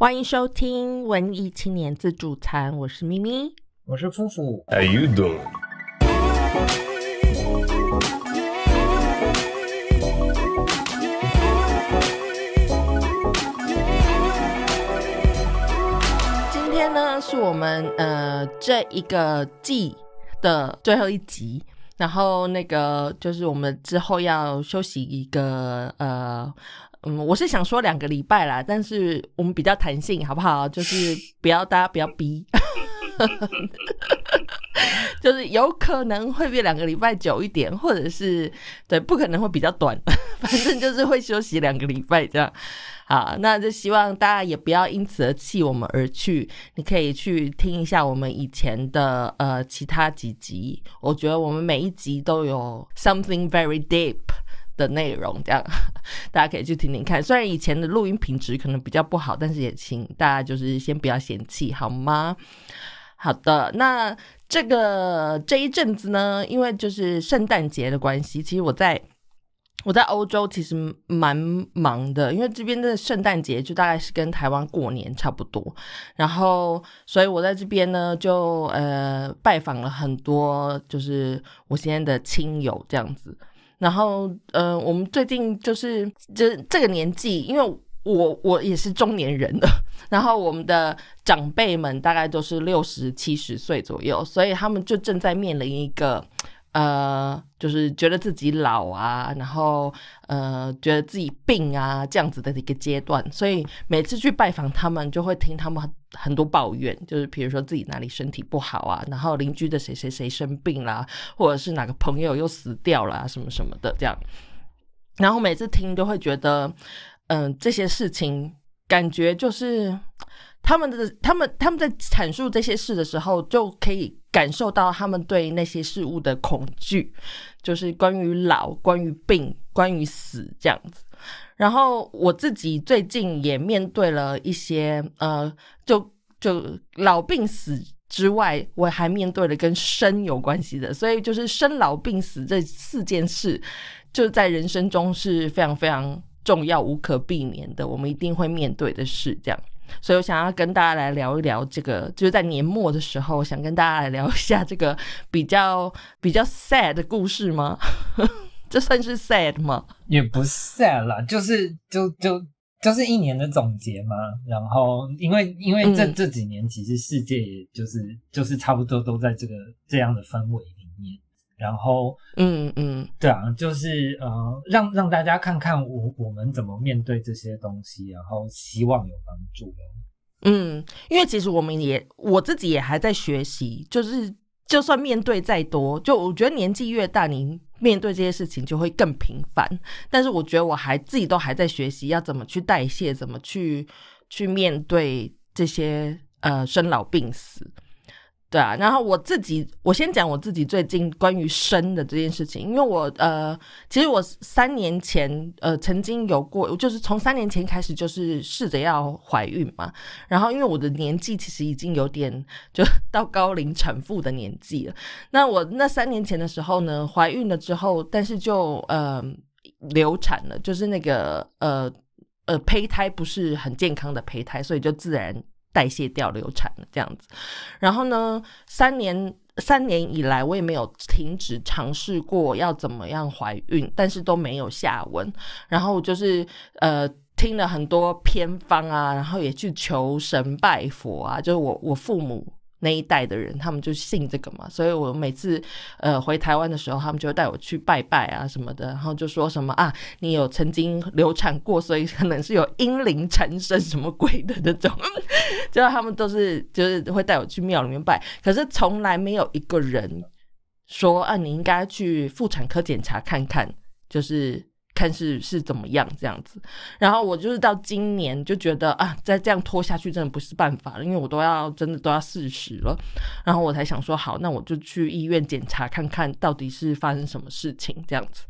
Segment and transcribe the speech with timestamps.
[0.00, 3.54] 欢迎收听文艺青年自助餐，我是咪咪。
[3.84, 5.40] 我是夫妇，How you doing?
[16.50, 19.94] 今天呢，是我们呃这一个季
[20.40, 21.62] 的最后一集，
[21.98, 26.50] 然后那个就是我们之后要休息一个呃。
[27.02, 30.68] 嗯，我是想说两个礼拜啦，但是我们比较弹性，好不好？
[30.68, 32.44] 就是不要大家不要逼，
[35.22, 38.52] 就是有可能会比两个礼拜久一点，或者是
[38.86, 39.98] 对，不可能会比较短，
[40.40, 42.52] 反正就是会休息两个礼拜这样。
[43.06, 46.48] 好，那就希望大家也不要因此而弃我们而去。
[46.76, 54.18] 你可以去听一下我们以前的呃其他几集，我觉得我们每一集都有 something very deep
[54.80, 55.62] 的内容，这样
[56.32, 57.22] 大家可以去听听看。
[57.22, 62.34] 虽然以前的录音品质可能比较不好，但是也请大家就是先不要嫌弃，好吗？
[63.16, 64.16] 好的，那
[64.48, 69.00] 这个这一阵子呢，因为就是圣诞节的关系，其实我在。
[69.82, 71.34] 我在欧洲其实蛮
[71.72, 75.74] 忙的，因为这边的圣诞节就大概是跟台湾过年差不多，
[76.16, 83.34] 然后所以我在这边呢就呃拜访了很多就是我现在的亲友这样子，
[83.80, 89.68] 然后呃我们最近就是这这个年纪，因为我我也是中年人了，
[90.08, 96.24] 然后我们的长辈们大概都是六十七十岁左右，所以他们就正在面临一个。
[96.72, 99.92] 呃，就是觉得自己老啊，然后
[100.28, 111.04] 呃，觉得自己病啊，这样子的一个阶段，所以每次去拜访他们，就会听他们很多抱怨，就是比如说自己哪里身体不好啊，然后邻居的谁谁谁生病啦，
[111.36, 114.16] 或者是哪个朋友又死掉了、什么什么的这样。
[115.16, 116.72] 然后每次听都会觉得，
[117.26, 118.54] 嗯、这些事情
[118.90, 119.96] 感觉就是
[120.60, 127.12] 他们的他们他们在阐述这些事的时候，就可以感受到他们对那些事物的恐惧，
[127.62, 131.04] 就是关于老、关于病、关于死这样子。
[131.54, 135.52] 然后我自己最近也面对了一些呃，
[135.86, 143.60] 就就老病死之外，我还面对了跟生有关系的，所以就是生老病死这四件事，
[144.12, 149.60] 就在人生中是非常非常重要、无可避免的，我们一定会面对的事，这样。
[150.00, 154.96] 所以我想要跟大家来聊一聊这个，就是在年末的时候，想跟大家来聊一下这个
[155.32, 157.76] 比较比较 sad 的故事吗？
[158.70, 159.84] 这算是 sad 吗？
[160.06, 162.40] 也不 sad 啦，就是就就
[162.80, 164.14] 就是一年的总结嘛。
[164.46, 167.98] 然后因为因为这、嗯这几年其实世界也就是
[168.30, 169.54] 就是差不多都在这个
[169.88, 170.62] 这样的氛围。
[171.60, 174.28] 然后嗯嗯对啊，就是呃
[174.64, 179.72] 让让大家看看我我们怎么面对这些东西，然后希望有帮助
[180.42, 184.34] 嗯，因为其实我们也我自己也还在学习，就是
[184.66, 189.68] 就算面对再多，就我觉得年纪越大，您面对这些事情就会更频繁。
[190.08, 193.86] 但是我觉得我还自己都还在学习，要怎么去代谢，怎么去
[194.30, 197.70] 去面对这些呃生老病死。
[198.50, 203.56] 对啊，然后我自己，我先讲我自己最近关于生的这件事情，因为我呃，
[203.88, 209.92] 其实我三年前呃曾经有过，就是从三年前开始就是试着要怀孕嘛，
[210.26, 214.94] 然后因为我的年纪其实已经有点就 到高龄产妇的年纪了，
[215.30, 219.22] 那我那三年前的时候呢，怀孕了之后，但是就呃
[219.90, 221.88] 流产了，就是那个呃
[222.46, 225.40] 呃胚胎不是很健康的胚胎，所以就自然
[225.72, 227.28] 代谢掉流产了这样子。
[227.78, 235.32] 然后呢，三年三年以来，我也没有停止尝试过要怎么样怀孕，但是都没有下文。
[235.68, 236.46] 然后就是
[236.80, 237.08] 呃。
[237.36, 242.46] 听了很多偏方啊，然后也去求神拜佛啊，就是我我父母
[242.80, 245.62] 那一代的人，他们就信这个嘛，所以我每次
[245.98, 254.90] 呃回台湾的时候，他们就带我去拜拜啊什么的，然后就说什么啊，你有曾经流产过，所以可能是有阴灵缠身什么鬼的那种，
[255.70, 260.24] 就他们都是就是会带我去庙里面拜，可是从来没有一个人
[260.86, 263.72] 说啊，你应该去妇产科检查看看，
[264.08, 264.69] 就是。
[265.00, 266.60] 看是是怎么样这样子，
[266.98, 272.94] 然后我就是到今年就觉得啊，再这样拖下去真的不是办法了，因为我都要真的都要四十了，
[273.46, 278.44] 然后我才想说好，那我就去医院检查看看到底是发生什么事情这样子，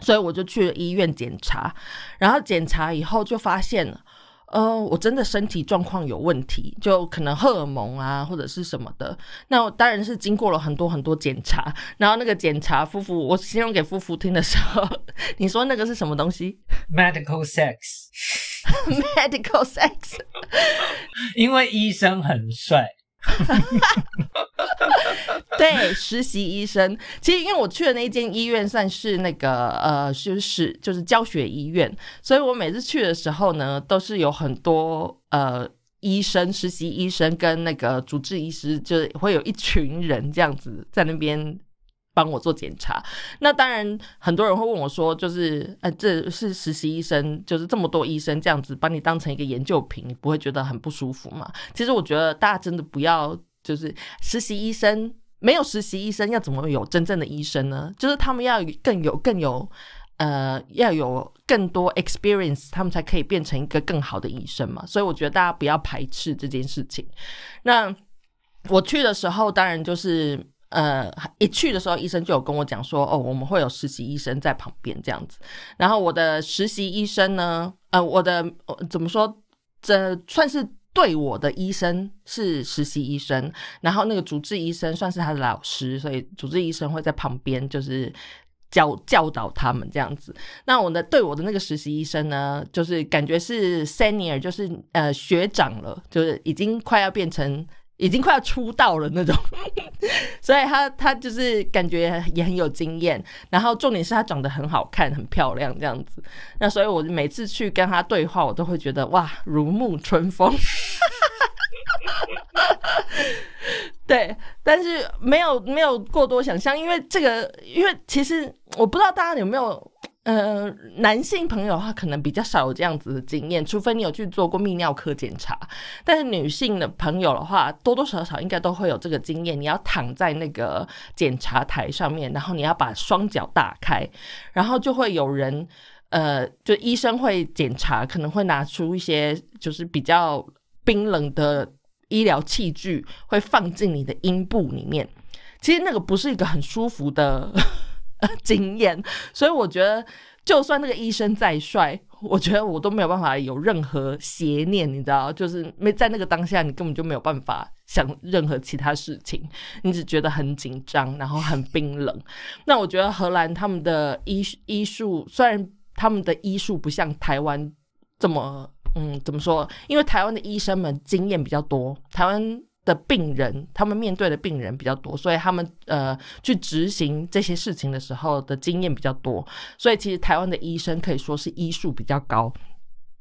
[0.00, 1.74] 所以我就去了医院检查，
[2.18, 4.00] 然后检查以后就发现了。
[4.50, 9.16] 呃，我真的身体状况有问题，就可能荷尔蒙啊，或者是什么的。
[9.48, 14.82] 那我当然是经过了很多很多检查，然后那个检查，夫妇我形容给夫妇听的时候，
[15.36, 16.58] 你说那个是什么东西
[16.94, 17.84] ？medical sex，medical
[19.64, 20.16] sex，
[21.36, 22.88] 因为医生很帅。
[25.58, 31.92] 对，实习医生，其实因为我去的那间医院算是那个呃，就是就是教学医院，
[32.22, 35.68] 所以我每次去的时候呢，都是有很多呃
[36.00, 41.58] 医生、实习医生跟那个主治医师，就是会有一群人这样子在那边。
[42.18, 43.00] 帮我做检查，
[43.38, 51.48] 那当然很多人会问我说，就是呃，这是实习医生，就是这么多医生这样子把你当成一个研究品，你不会觉得很不舒服吗？
[51.74, 57.94] 其实我觉得大家真的不要，就是实习医生没有实习医生要怎么有真正的医生呢？
[57.96, 59.70] 就是他们要更有更有
[60.16, 64.84] 呃要有更多 experience，他们才可以变成一个更好的医生嘛。
[64.84, 67.06] 所以我觉得大家不要排斥这件事情。
[67.62, 67.94] 那
[68.70, 70.44] 我去的时候，当然就是。
[70.70, 75.38] 呃，一去的时候，医生就有跟我讲说，哦，我们会有实习医生在旁边这样子。
[75.78, 78.44] 然后我的实习医生呢，呃，我的
[78.90, 79.42] 怎么说？
[79.80, 83.50] 这算是对我的医生是实习医生，
[83.80, 88.12] 然后那个主治医生算是他的老师，所以主治医生会在旁边就是
[88.70, 90.34] 教教导他们这样子。
[90.66, 97.66] 那我的对我的那个实习医生呢，就是感觉是 senior，就是呃学长了，就是已经快要变成。
[97.98, 99.36] 已经快要出道了那种，
[100.40, 106.22] 所以他他就是感觉也很有经验，然后重点是他长得很好看、很漂亮这样子。
[106.60, 110.52] 那所以我每次去跟他对话，我都会觉得哇，如沐春风。
[114.06, 119.92] 对，但是没有没有过多想象，因为这个，因为其实我不知道大家有没有。
[120.24, 125.58] 呃，男性朋友的话可能比较少有这样子的经验，除非你有去做过泌尿科检查。
[126.04, 129.58] 但是女性的朋友的话，多多少少应该都会有这个经验。
[129.58, 130.86] 你要躺在那个
[131.16, 134.06] 检查台上面，然后你要把双脚打开，
[134.52, 135.66] 然后就会有人，
[136.10, 140.46] 呃，就医生会检查，可能会拿出一些就是比较
[140.84, 141.66] 冰冷的
[142.08, 145.08] 医疗器具，会放进你的阴部里面。
[145.62, 147.50] 其实那个不是一个很舒服的。
[148.42, 150.04] 经验，所以我觉得，
[150.44, 159.48] 就算那个医生再帅，我觉得我都没有办法有任何邪念，你知道，就是没在那个当下，你根本就没有办法想任何其他事情，
[159.82, 162.20] 你只觉得很紧张，然后很冰冷。
[162.66, 167.72] 那我觉得荷兰他们的医医术，虽然他们的医术不像台湾
[168.18, 169.68] 这么，嗯，怎么说？
[169.86, 172.60] 因为台湾的医生们经验比较多，台湾。
[172.88, 179.46] 的病人，他们面对的病人比较多，所以他们呃去执行这些事情的时候的经验比较多，
[179.76, 182.50] 所以其实台湾的医生可以说是医术比较高。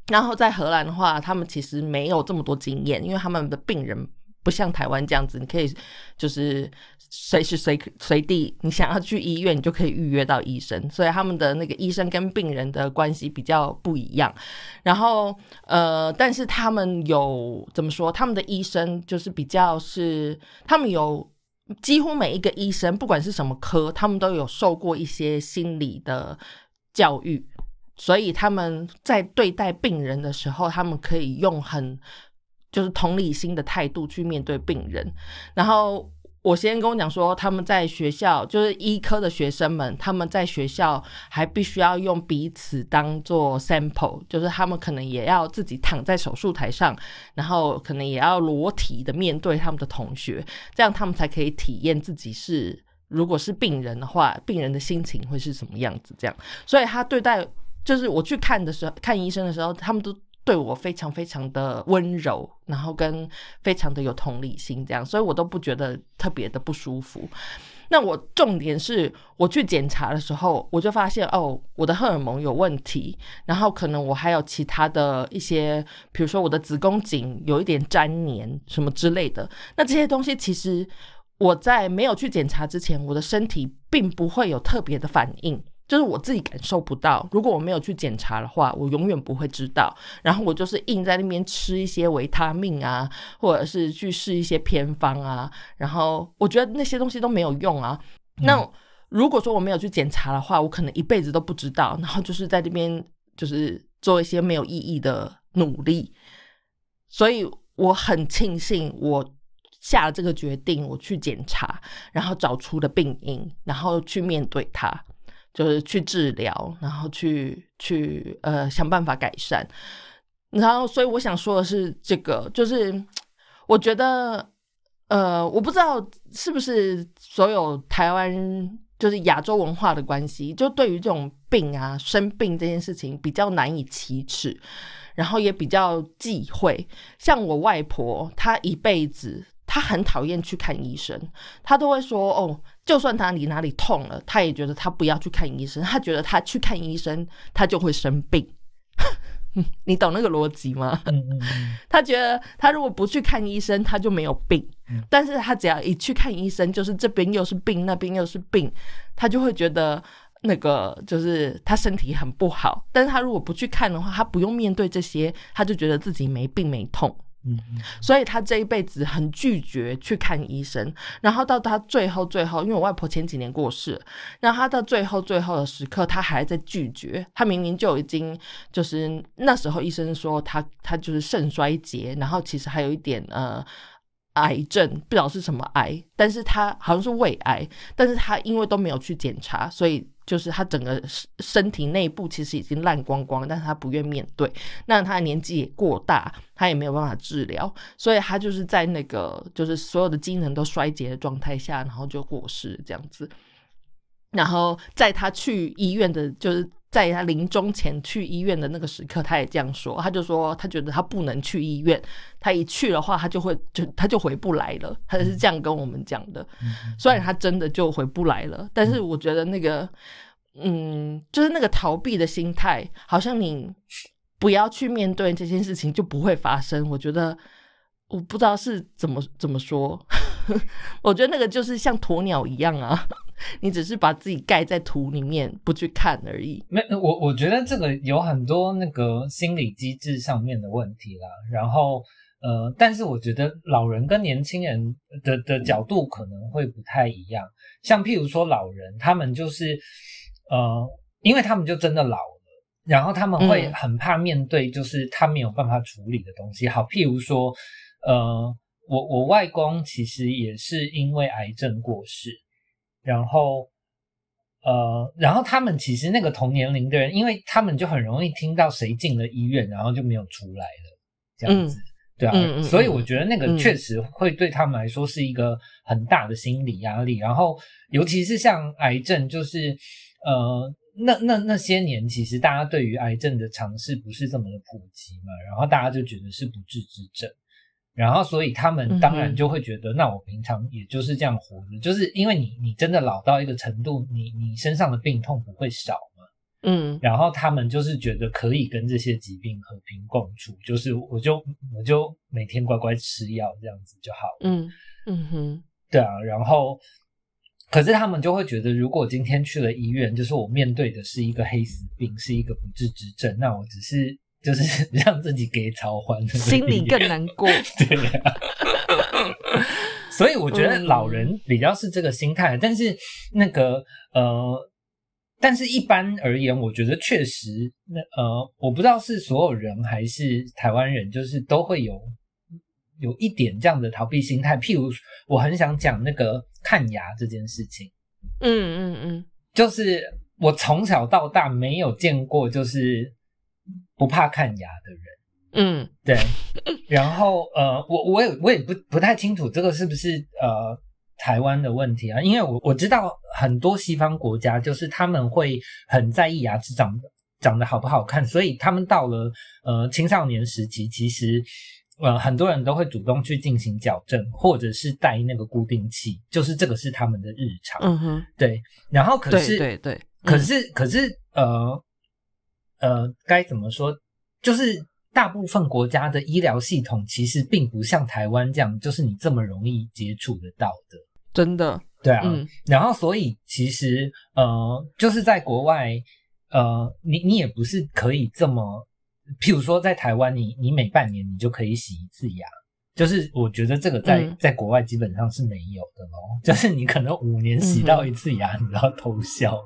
[0.07, 4.07] 然后在荷兰的话，他们其实没有这么多经验，因为他们的病人。
[4.47, 5.69] 不像台湾这样子，你可以
[6.17, 6.71] 就是
[7.09, 10.89] 随时随随地，你想要去医院，你就可以预约到医生。
[10.89, 14.33] 所以他们的那个医生跟病人的关系比较不一样。
[14.83, 18.09] 然后呃，但是他们有怎么说？
[18.09, 21.29] 他们的医生就是比较是，他们有
[21.81, 26.39] 几乎每一个医生，不管是什么科，他们都有受过一些心理的
[26.93, 27.45] 教育，
[27.97, 31.99] 所以他们在对待病人的时候，他们可以用很。
[32.77, 35.11] 就是同理心的态度去面对病人，
[35.55, 36.07] 然后
[36.43, 46.95] 我先跟我讲说，他们在学校就是医科的学生们，他们在学校还必须要用彼此当做 sample，就是他们可能也要自己躺在手术台上，
[47.33, 56.13] 然后可能也要裸体的面对他们的同学，这样他们才可以体验自己是如果是病人的话，病人的心情会是什么样子。
[56.15, 57.43] 这样，所以他对待
[57.83, 60.15] 就是我去看的时候，看医生的时候，他们都。
[60.47, 63.29] 对我非常非常的温柔，然后跟
[63.63, 67.27] 非常的有同理心，这样，所以我都不觉得特别的不舒服。
[67.89, 79.49] 那我重点是我去检查的时候，我就发现哦，我的荷尔蒙有问题，然后可能我还有其他的一些，比如说我的子宫颈有一点粘黏什么之类的。
[79.75, 80.87] 那这些东西其实
[81.39, 85.61] 我在没有去检查之前，我的身体并不会有特别的反应。
[85.87, 89.95] 就是我自己感受不到，如果我没有去检查的话，我永远不会知道。
[90.21, 95.49] 然后我就是硬在那边吃一些维他命啊，或者是去试一些偏方啊。
[95.77, 97.97] 然后我觉得那些东西都没有用啊。
[98.43, 98.69] 那
[99.09, 101.97] 如果说我没有去检查的话，我可能一辈子都不知道。
[102.01, 103.01] 然后就是在这边
[103.37, 106.13] 就是做一些没有意义的努力。
[107.07, 109.25] 所以我很庆幸我
[109.79, 111.79] 下了这个决定，我去检查，
[112.11, 115.05] 然后找出了病因，然后去面对它。
[115.57, 119.67] 就是去治疗，然后去去呃想办法改善，
[120.51, 122.93] 然后所以我想说的是，这个就是
[123.67, 124.47] 我觉得
[125.07, 134.55] 呃我不知道是不是所有台湾就是亚洲文化的关系，就对于这种病啊生病这件事情比较难以启齿，
[135.15, 136.87] 然后也比较忌讳。
[137.17, 139.43] 像我外婆，她一辈子
[139.77, 141.15] 她很讨厌去看医生，
[141.61, 148.49] 他都会说哦，就算哪里哪里痛了，他也觉得他不要去看医生，他觉得他去看医生，他就会生病。
[149.85, 150.99] 你懂那个逻辑吗？
[151.05, 154.67] 嗯嗯嗯，他觉得他如果不去看医生，他就没有病。
[155.09, 158.71] 但是他只要一去看医生，就是这边又是病，那边又是病，
[159.15, 160.03] 他就会觉得
[160.41, 162.87] 那个就是他身体很不好。
[162.91, 167.15] 但是他如果不去看的话，他不用面对这些，他就觉得自己没病没痛。
[167.45, 167.57] 嗯
[168.01, 173.99] 所以他这一辈子很拒绝去看医生，然后到他最后最后，因为我外婆前几年过世，
[174.39, 177.25] 然后他到最后最后的时刻，他还在拒绝。
[177.33, 178.37] 他明明就已经
[178.71, 183.63] 就是那时候医生说他他就是肾衰竭，然后其实还有一点呃
[184.33, 190.09] 癌症，不知道是什么癌，但是他好像是胃癌，但是他因为都没有去检查，所以。
[190.27, 191.01] 就是他整个
[191.39, 194.51] 身体内部其实已经烂光光，但是他不愿面对。
[194.85, 203.27] 那他的年纪也过大，他也没有办法治疗，所以他就是在那个就是所有的机能都衰竭的状态下，然后就过世这样子。
[204.31, 212.01] 然后在他去医院的，就是在他临终前去医院的那个时刻，他也这样说，他就说他觉得他不能去医院，
[212.39, 216.47] 他一去的话，他就会就他就回不来了，他是这样跟我们讲的。
[216.97, 219.87] 虽然他真的就回不来了，但是我觉得那个，
[220.55, 223.69] 嗯，就是那个逃避的心态，好像你
[224.39, 226.89] 不要去面对这件事情就不会发生。
[226.89, 227.37] 我觉得
[228.07, 229.99] 我不知道是怎么怎么说，
[231.03, 233.05] 我觉得那个就是像鸵鸟一样啊。
[233.61, 236.63] 你只是把自己盖在土里面，不去看而已。
[236.69, 241.27] 没，我我觉得这个有很多那个心理机制上面的问题啦。
[241.51, 242.03] 然后，
[242.41, 247.43] 呃，但是我觉得老人跟年轻人的的角度可能会不太一样。
[247.83, 249.77] 像譬如说老人，他们就是，
[250.49, 250.87] 呃，
[251.21, 256.67] 因为他们就真的老了，然后他们会很怕面对，就是他没有办法处理的东西。
[256.67, 257.53] 好，譬如说，
[258.05, 258.55] 呃，
[258.87, 262.31] 我我外公其实也是因为癌症过世。
[263.07, 263.69] 然后，
[264.65, 270.99] 呃，然后他们其实那个同年龄的人，因为他们就很容易听到谁进了医院，然后就没有出来了，
[271.37, 271.77] 这样子，
[272.17, 277.17] 对啊，所以我觉得那个确实会对他们来说是一个很大的心理压力。
[277.19, 277.57] 然后，
[277.91, 279.73] 尤其是像癌症，就是
[280.25, 287.31] 呃，那那那些年，其实大家对于癌症的尝试不是这么的普及嘛，然后大家就觉得是不治之症。
[287.97, 296.23] 然后，所以他们当然就会觉得，那我平常也就是这样活着，就是因为你，你真的老到一个程度，你你身上的病痛不会少嘛，
[296.61, 296.99] 嗯。
[297.01, 304.69] 然后他们就是觉得可以跟这些疾病和平共处，就是我就我就每天乖乖吃药这样子就好了，嗯
[305.07, 306.21] 嗯哼，对啊。
[306.21, 306.79] 然后，
[307.71, 314.15] 可是他们就会觉得，如果今天去了医院，就是我面对的是一个黑死病，是一个不治之症，那我只是。
[314.47, 317.49] 就是 让自己给超欢，心里更难过。
[317.77, 318.11] 对呀，
[320.09, 322.95] 所以我觉得老人比较是这个心态，但是
[323.33, 324.57] 那个呃，
[325.41, 327.49] 但是一般而言，我觉得确实
[327.87, 331.99] 那呃，我不知道是所有人还是台湾人，就是都会有
[332.99, 334.55] 有一点这样的逃避心态。
[334.55, 334.89] 譬如，
[335.27, 337.85] 我很想讲那个看牙这件事情。
[338.39, 340.01] 嗯嗯嗯，就是
[340.39, 343.13] 我从小到大没有见过，就是。
[343.95, 346.17] 不怕看牙的人，嗯，对。
[346.87, 350.09] 然后呃，我我也我也不不太清楚这个是不是
[350.41, 350.77] 呃
[351.17, 352.21] 台湾的问题啊？
[352.21, 356.93] 因为我我知道很多西方国家就是他们会很在意牙齿长
[357.39, 359.31] 长得好不好看，所以他们到了
[359.63, 361.43] 呃青少年时期，其实
[361.99, 367.81] 呃很多人都会主动去进行矫正，或者是戴那个固定器，就是这个是他们的日常。
[367.81, 368.61] 嗯哼，对。
[368.91, 371.83] 然后可是对对，可是可是呃。
[372.79, 373.95] 呃，该怎么说？
[374.41, 374.77] 就是
[375.13, 380.97] 大部分国家的医疗系统其实并不像台湾这样，就是你这么容易接触得到的。
[381.33, 382.23] 真的，对啊。
[382.65, 385.91] 然后，所以其实呃，就是在国外，
[386.51, 388.87] 呃，你你也不是可以这么，
[389.41, 392.47] 譬如说在台湾，你你每半年你就可以洗一次牙，
[392.95, 396.17] 就是我觉得这个在在国外基本上是没有的咯。
[396.43, 399.65] 就是你可能五年洗到一次牙，你要偷笑了。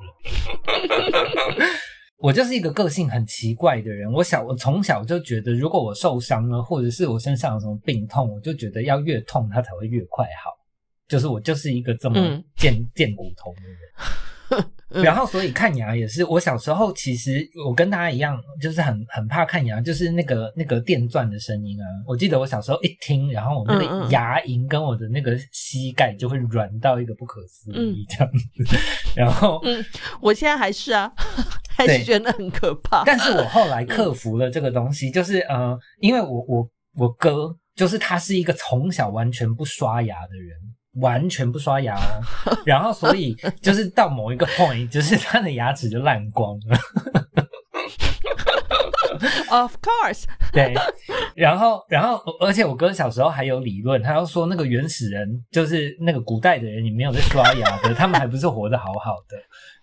[2.21, 4.11] 我就是一个个性很奇怪的人。
[4.11, 10.51] 我小我从小就觉得，如果我受伤了，或者是我身上有什么病痛，我就觉得要越痛它才会越快好。
[11.07, 13.79] 就是我就是一个这么贱贱骨头的人。
[15.03, 16.23] 然后，所以看牙也是。
[16.25, 21.85] 我小时候其实我跟大家一样，就是很很怕看牙，就是那个那个电钻的声音啊。
[22.05, 28.77] 我记得我小时候一听，然后我那个牙龈跟我的那个膝盖就会软到一个不可思议这样子。
[29.15, 29.83] 然后，嗯，
[30.21, 31.11] 我现在还是啊。
[31.73, 33.03] 还是觉得很可怕。
[33.05, 40.55] 但是我后来克服了这个东西，就是呃，因为我我我哥就是他是一个从小完全不刷牙的人，
[40.99, 46.77] 完全不刷牙哦， 然后所以就是到某一个 point，就是他的牙齿就烂光了。
[49.51, 50.73] Of course，对，
[51.35, 59.37] 然后，然后，而且我哥小时候还有理论，他要说那个原始人就是那个古代的人，你没有在刷牙的，他们还不是活得好好的。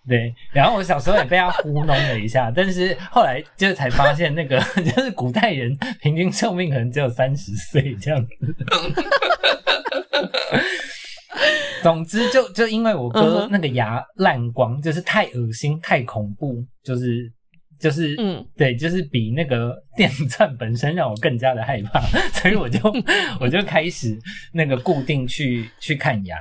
[0.07, 8.55] 对，然后我小时候也被他糊弄了一下， 但是后来就才发现，那个就是古代人平均寿命可能只有三十岁这样子。
[11.83, 17.31] 总之就，就因为我哥那个牙烂光，就是太恶心、太恐怖，就是。
[17.79, 22.01] 就是，嗯，对，就是比那个电钻本身让我更加的害怕，
[22.37, 22.77] 所以我就
[23.39, 24.19] 我就开始
[24.51, 26.35] 那个固定去去看牙，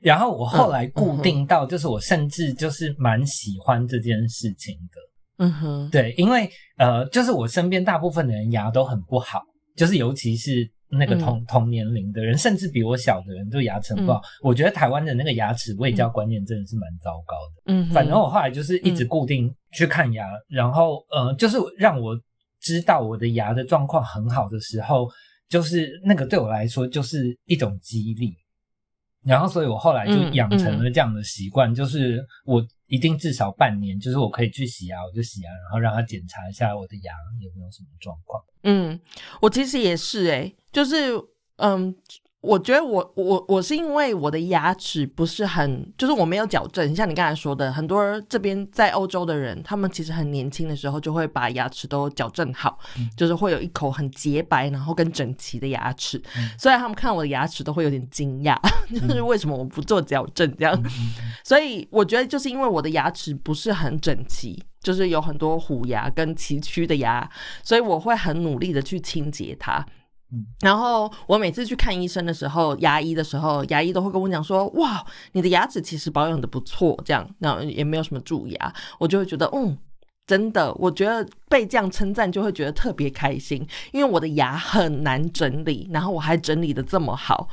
[0.00, 6.46] 然后我后来固定到，就是我甚至就是蛮喜欢这件事情的，嗯哼，对，因为
[6.76, 9.40] 呃，就是我身边大部分的人牙都很不好，
[9.74, 10.70] 就是尤其是。
[10.98, 14.20] 那个同同年龄的人，甚至比我小的人，都牙齿不好。
[14.42, 17.72] 我觉得台湾的那个牙齿卫教观念真的是蛮糟糕的。
[17.72, 22.14] 嗯，反正我后来就是一直固定去看牙，然后呃，就是让我
[22.60, 25.08] 知道我的牙的状况很好的时候，
[25.48, 28.36] 就是那个对我来说就是一种激励。
[29.24, 32.60] 然后，所以我后来就养成了这样的习惯，就是我
[32.92, 38.44] 一定至少半年，就是我可以去洗牙，我就洗牙，然后让他检查一下我的牙有没有什么状况。
[38.64, 39.00] 嗯，
[39.40, 41.12] 我其实也是诶、就是
[41.56, 41.96] 嗯。
[42.42, 56.20] 我觉得我我我是因为我的牙齿不是很，就是我没有矫正，像你刚才说的，很多这边在欧洲的人，他们其实很年轻的时候就会把牙齿都矫正好，嗯、就是会有一口很洁白，然后跟整齐的牙齿。
[56.36, 58.58] 嗯、虽然他们看我的牙齿都会有点惊讶，
[58.90, 60.74] 就是为什么我不做矫正这样。
[60.84, 60.90] 嗯、
[61.44, 67.30] 所以我觉得就是因为我的牙齿不是很整齐，就是有很多虎牙跟崎岖的牙，
[67.62, 69.86] 所以我会很努力的去清洁它。
[70.60, 79.76] 然后我每次去看医生的时候，牙医的时候，牙医都会跟我讲说：“哇，你的牙齿其实保养的不错，这样，那也没有什么蛀牙。”我就会觉得，嗯，
[80.26, 87.48] 真的，我觉得被这样称赞就会觉得特别开心，因为我的牙很难整理，然后我还整理的这么好，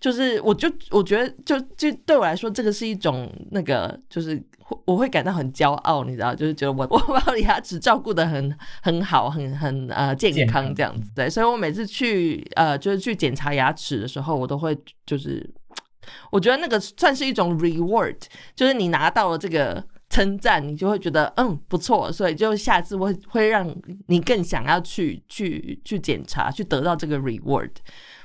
[0.00, 4.42] 就是我就我觉得就就对我来说，这个是一种那个就是。
[4.86, 15.48] 我会感到很骄傲，你知道，就是觉得我我把我的牙齿照顾的很很好，很很呃健康这样子，对，所以我每次去呃就是去检查牙齿的时候，我都会就是
[16.32, 18.16] 我觉得那个算是一种 reward，
[18.56, 23.68] 就是你拿到了这个称赞，你就会觉得嗯不错，所以就下次会会让
[24.06, 27.70] 你更想要去去去检查，去得到这个 reward。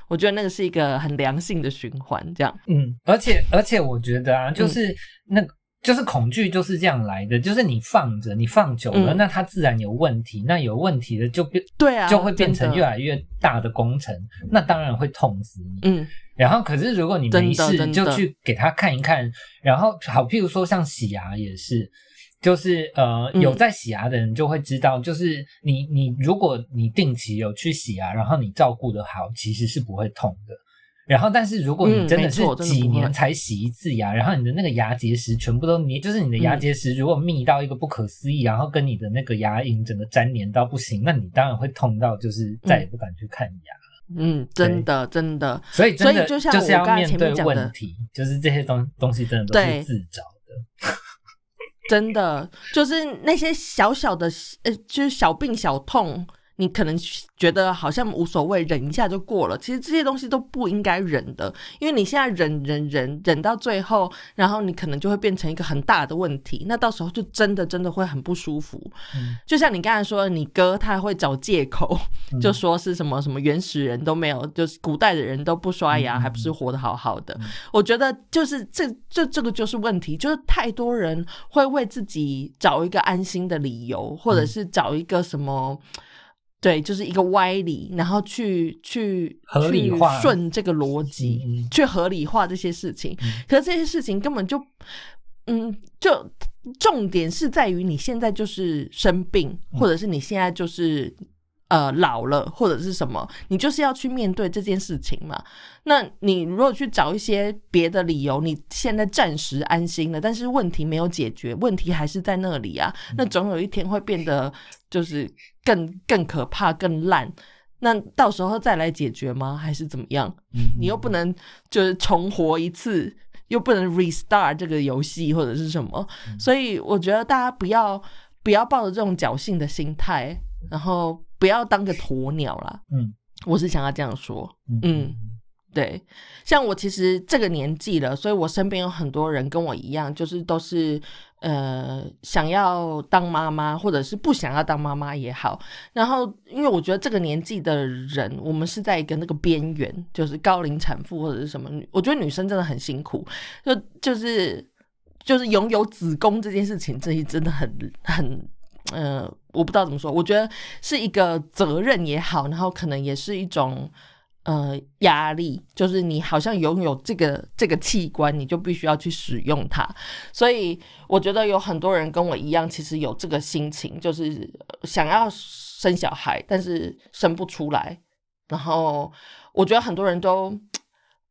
[0.06, 2.56] 我觉得那个是一个很良性的循环，这样。
[2.68, 4.94] 嗯，而且而且我觉得啊，就是
[5.26, 5.54] 那个。
[5.82, 14.14] 就是恐惧就是这样来的，就是你放着，你放久了，嗯、那它自然有问题，那有问题的就变对啊，就会变成越来越大的工程，
[14.50, 15.88] 那当然会痛死你。
[15.88, 19.30] 嗯，然后可是如果你没事就去给他看一看，
[19.62, 21.90] 然后好，譬如说像洗牙也是，
[22.42, 30.54] 就是呃有在洗牙的人就会知道，嗯、就是你你如果你定期有去洗牙，然后你照顾的好，其实是不会痛的。
[31.10, 43.74] 然后，但是如果你真的是几年才洗一次牙，嗯、然后你的那个牙结石全部都粘，就是你的牙结石如果密到一个不可思议，嗯、然后跟你的那个牙龈整个粘连到不行，那你当然会痛到就是再也不敢去看牙。
[44.16, 45.60] 嗯，真的真的。
[45.72, 50.94] 所以真的就像就是要面对问题，就是这些东东西真的都是自找的。
[51.88, 52.94] 真的，就是
[53.24, 54.30] 那些小小的
[54.62, 56.24] 呃，就是小病小痛。
[56.60, 56.94] 你可能
[57.38, 59.56] 觉得好像无所谓，忍一下就过了。
[59.56, 66.66] 其实这些东西都不应该忍的，因为你现在忍忍忍忍到最后，然后你可能就会变成一个很大的问题。
[66.68, 68.78] 那到时候就真的真的会很不舒服。
[69.14, 71.98] 嗯、就像你刚才说，你哥他会找借口，
[72.34, 77.34] 嗯、就说是什么什么原始人都没有，就是古代的人都不刷牙，嗯、还不是活得好好的。
[77.40, 85.80] 嗯、我觉得就是这这这个就是问题，就是太多人会为自己找一个安心的理由，或者是找一个什么。
[86.60, 93.16] 对，就是一个歪理，然后去去合理化顺这个逻辑，嗯、去合理化这些事情。
[93.22, 94.62] 嗯、可是这些事情根本就，
[95.46, 96.30] 嗯，就
[96.78, 101.10] 重点是在于你现在就是生病，嗯、或者是你现在就是
[101.70, 105.42] 呃老了，或者是什么，你就是要去面对这件事情嘛。
[105.84, 112.92] 那你如果去找一些别的理由，你现在暂时安心了，但是问题没有解决，问题还是在那里啊。
[113.16, 114.52] 那总有一天会变得
[114.90, 115.30] 就是
[115.64, 117.32] 更更可怕、更烂。
[117.82, 119.56] 那到时候再来解决吗？
[119.56, 120.28] 还是怎么样？
[120.52, 121.34] 嗯、你又不能
[121.70, 123.16] 就是重活一次，
[123.48, 126.06] 又不能 restart 这个游戏或者是什么。
[126.28, 128.02] 嗯、所以我觉得大家不要
[128.42, 130.38] 不要抱着这种侥幸的心态，
[130.70, 132.80] 然后不要当个鸵鸟啦。
[132.92, 133.12] 嗯
[133.46, 134.48] 我是想要这样说。
[134.68, 135.16] 嗯嗯
[135.72, 136.02] 对，
[136.44, 141.00] 像我其实这个年纪了，所以我身边有很多人跟我一样，就是都是
[141.40, 145.58] 呃想要当妈妈，或者是不想要当妈妈也好。
[145.92, 151.70] 然后，因为我觉得这个年纪的人，我们是在一个那个边缘，就是高龄产妇或者是什么。
[151.92, 153.24] 我觉得女生真的很辛苦，
[153.64, 154.68] 就就是
[155.22, 158.48] 就是拥有子宫这件事情，这真的很很。
[158.92, 160.48] 呃，我不知道怎么说，我觉得
[160.82, 163.90] 是一个责任也好，然后可能也是一种
[164.44, 169.88] 呃压力，就是你好像拥有这个这个器官，你就必须要去使用它。
[170.32, 174.50] 所以我觉得有很多人跟我一样，其实有这个心情，就是
[174.84, 178.00] 想要生小孩，但是生不出来。
[178.48, 179.12] 然后
[179.52, 180.58] 我觉得很多人都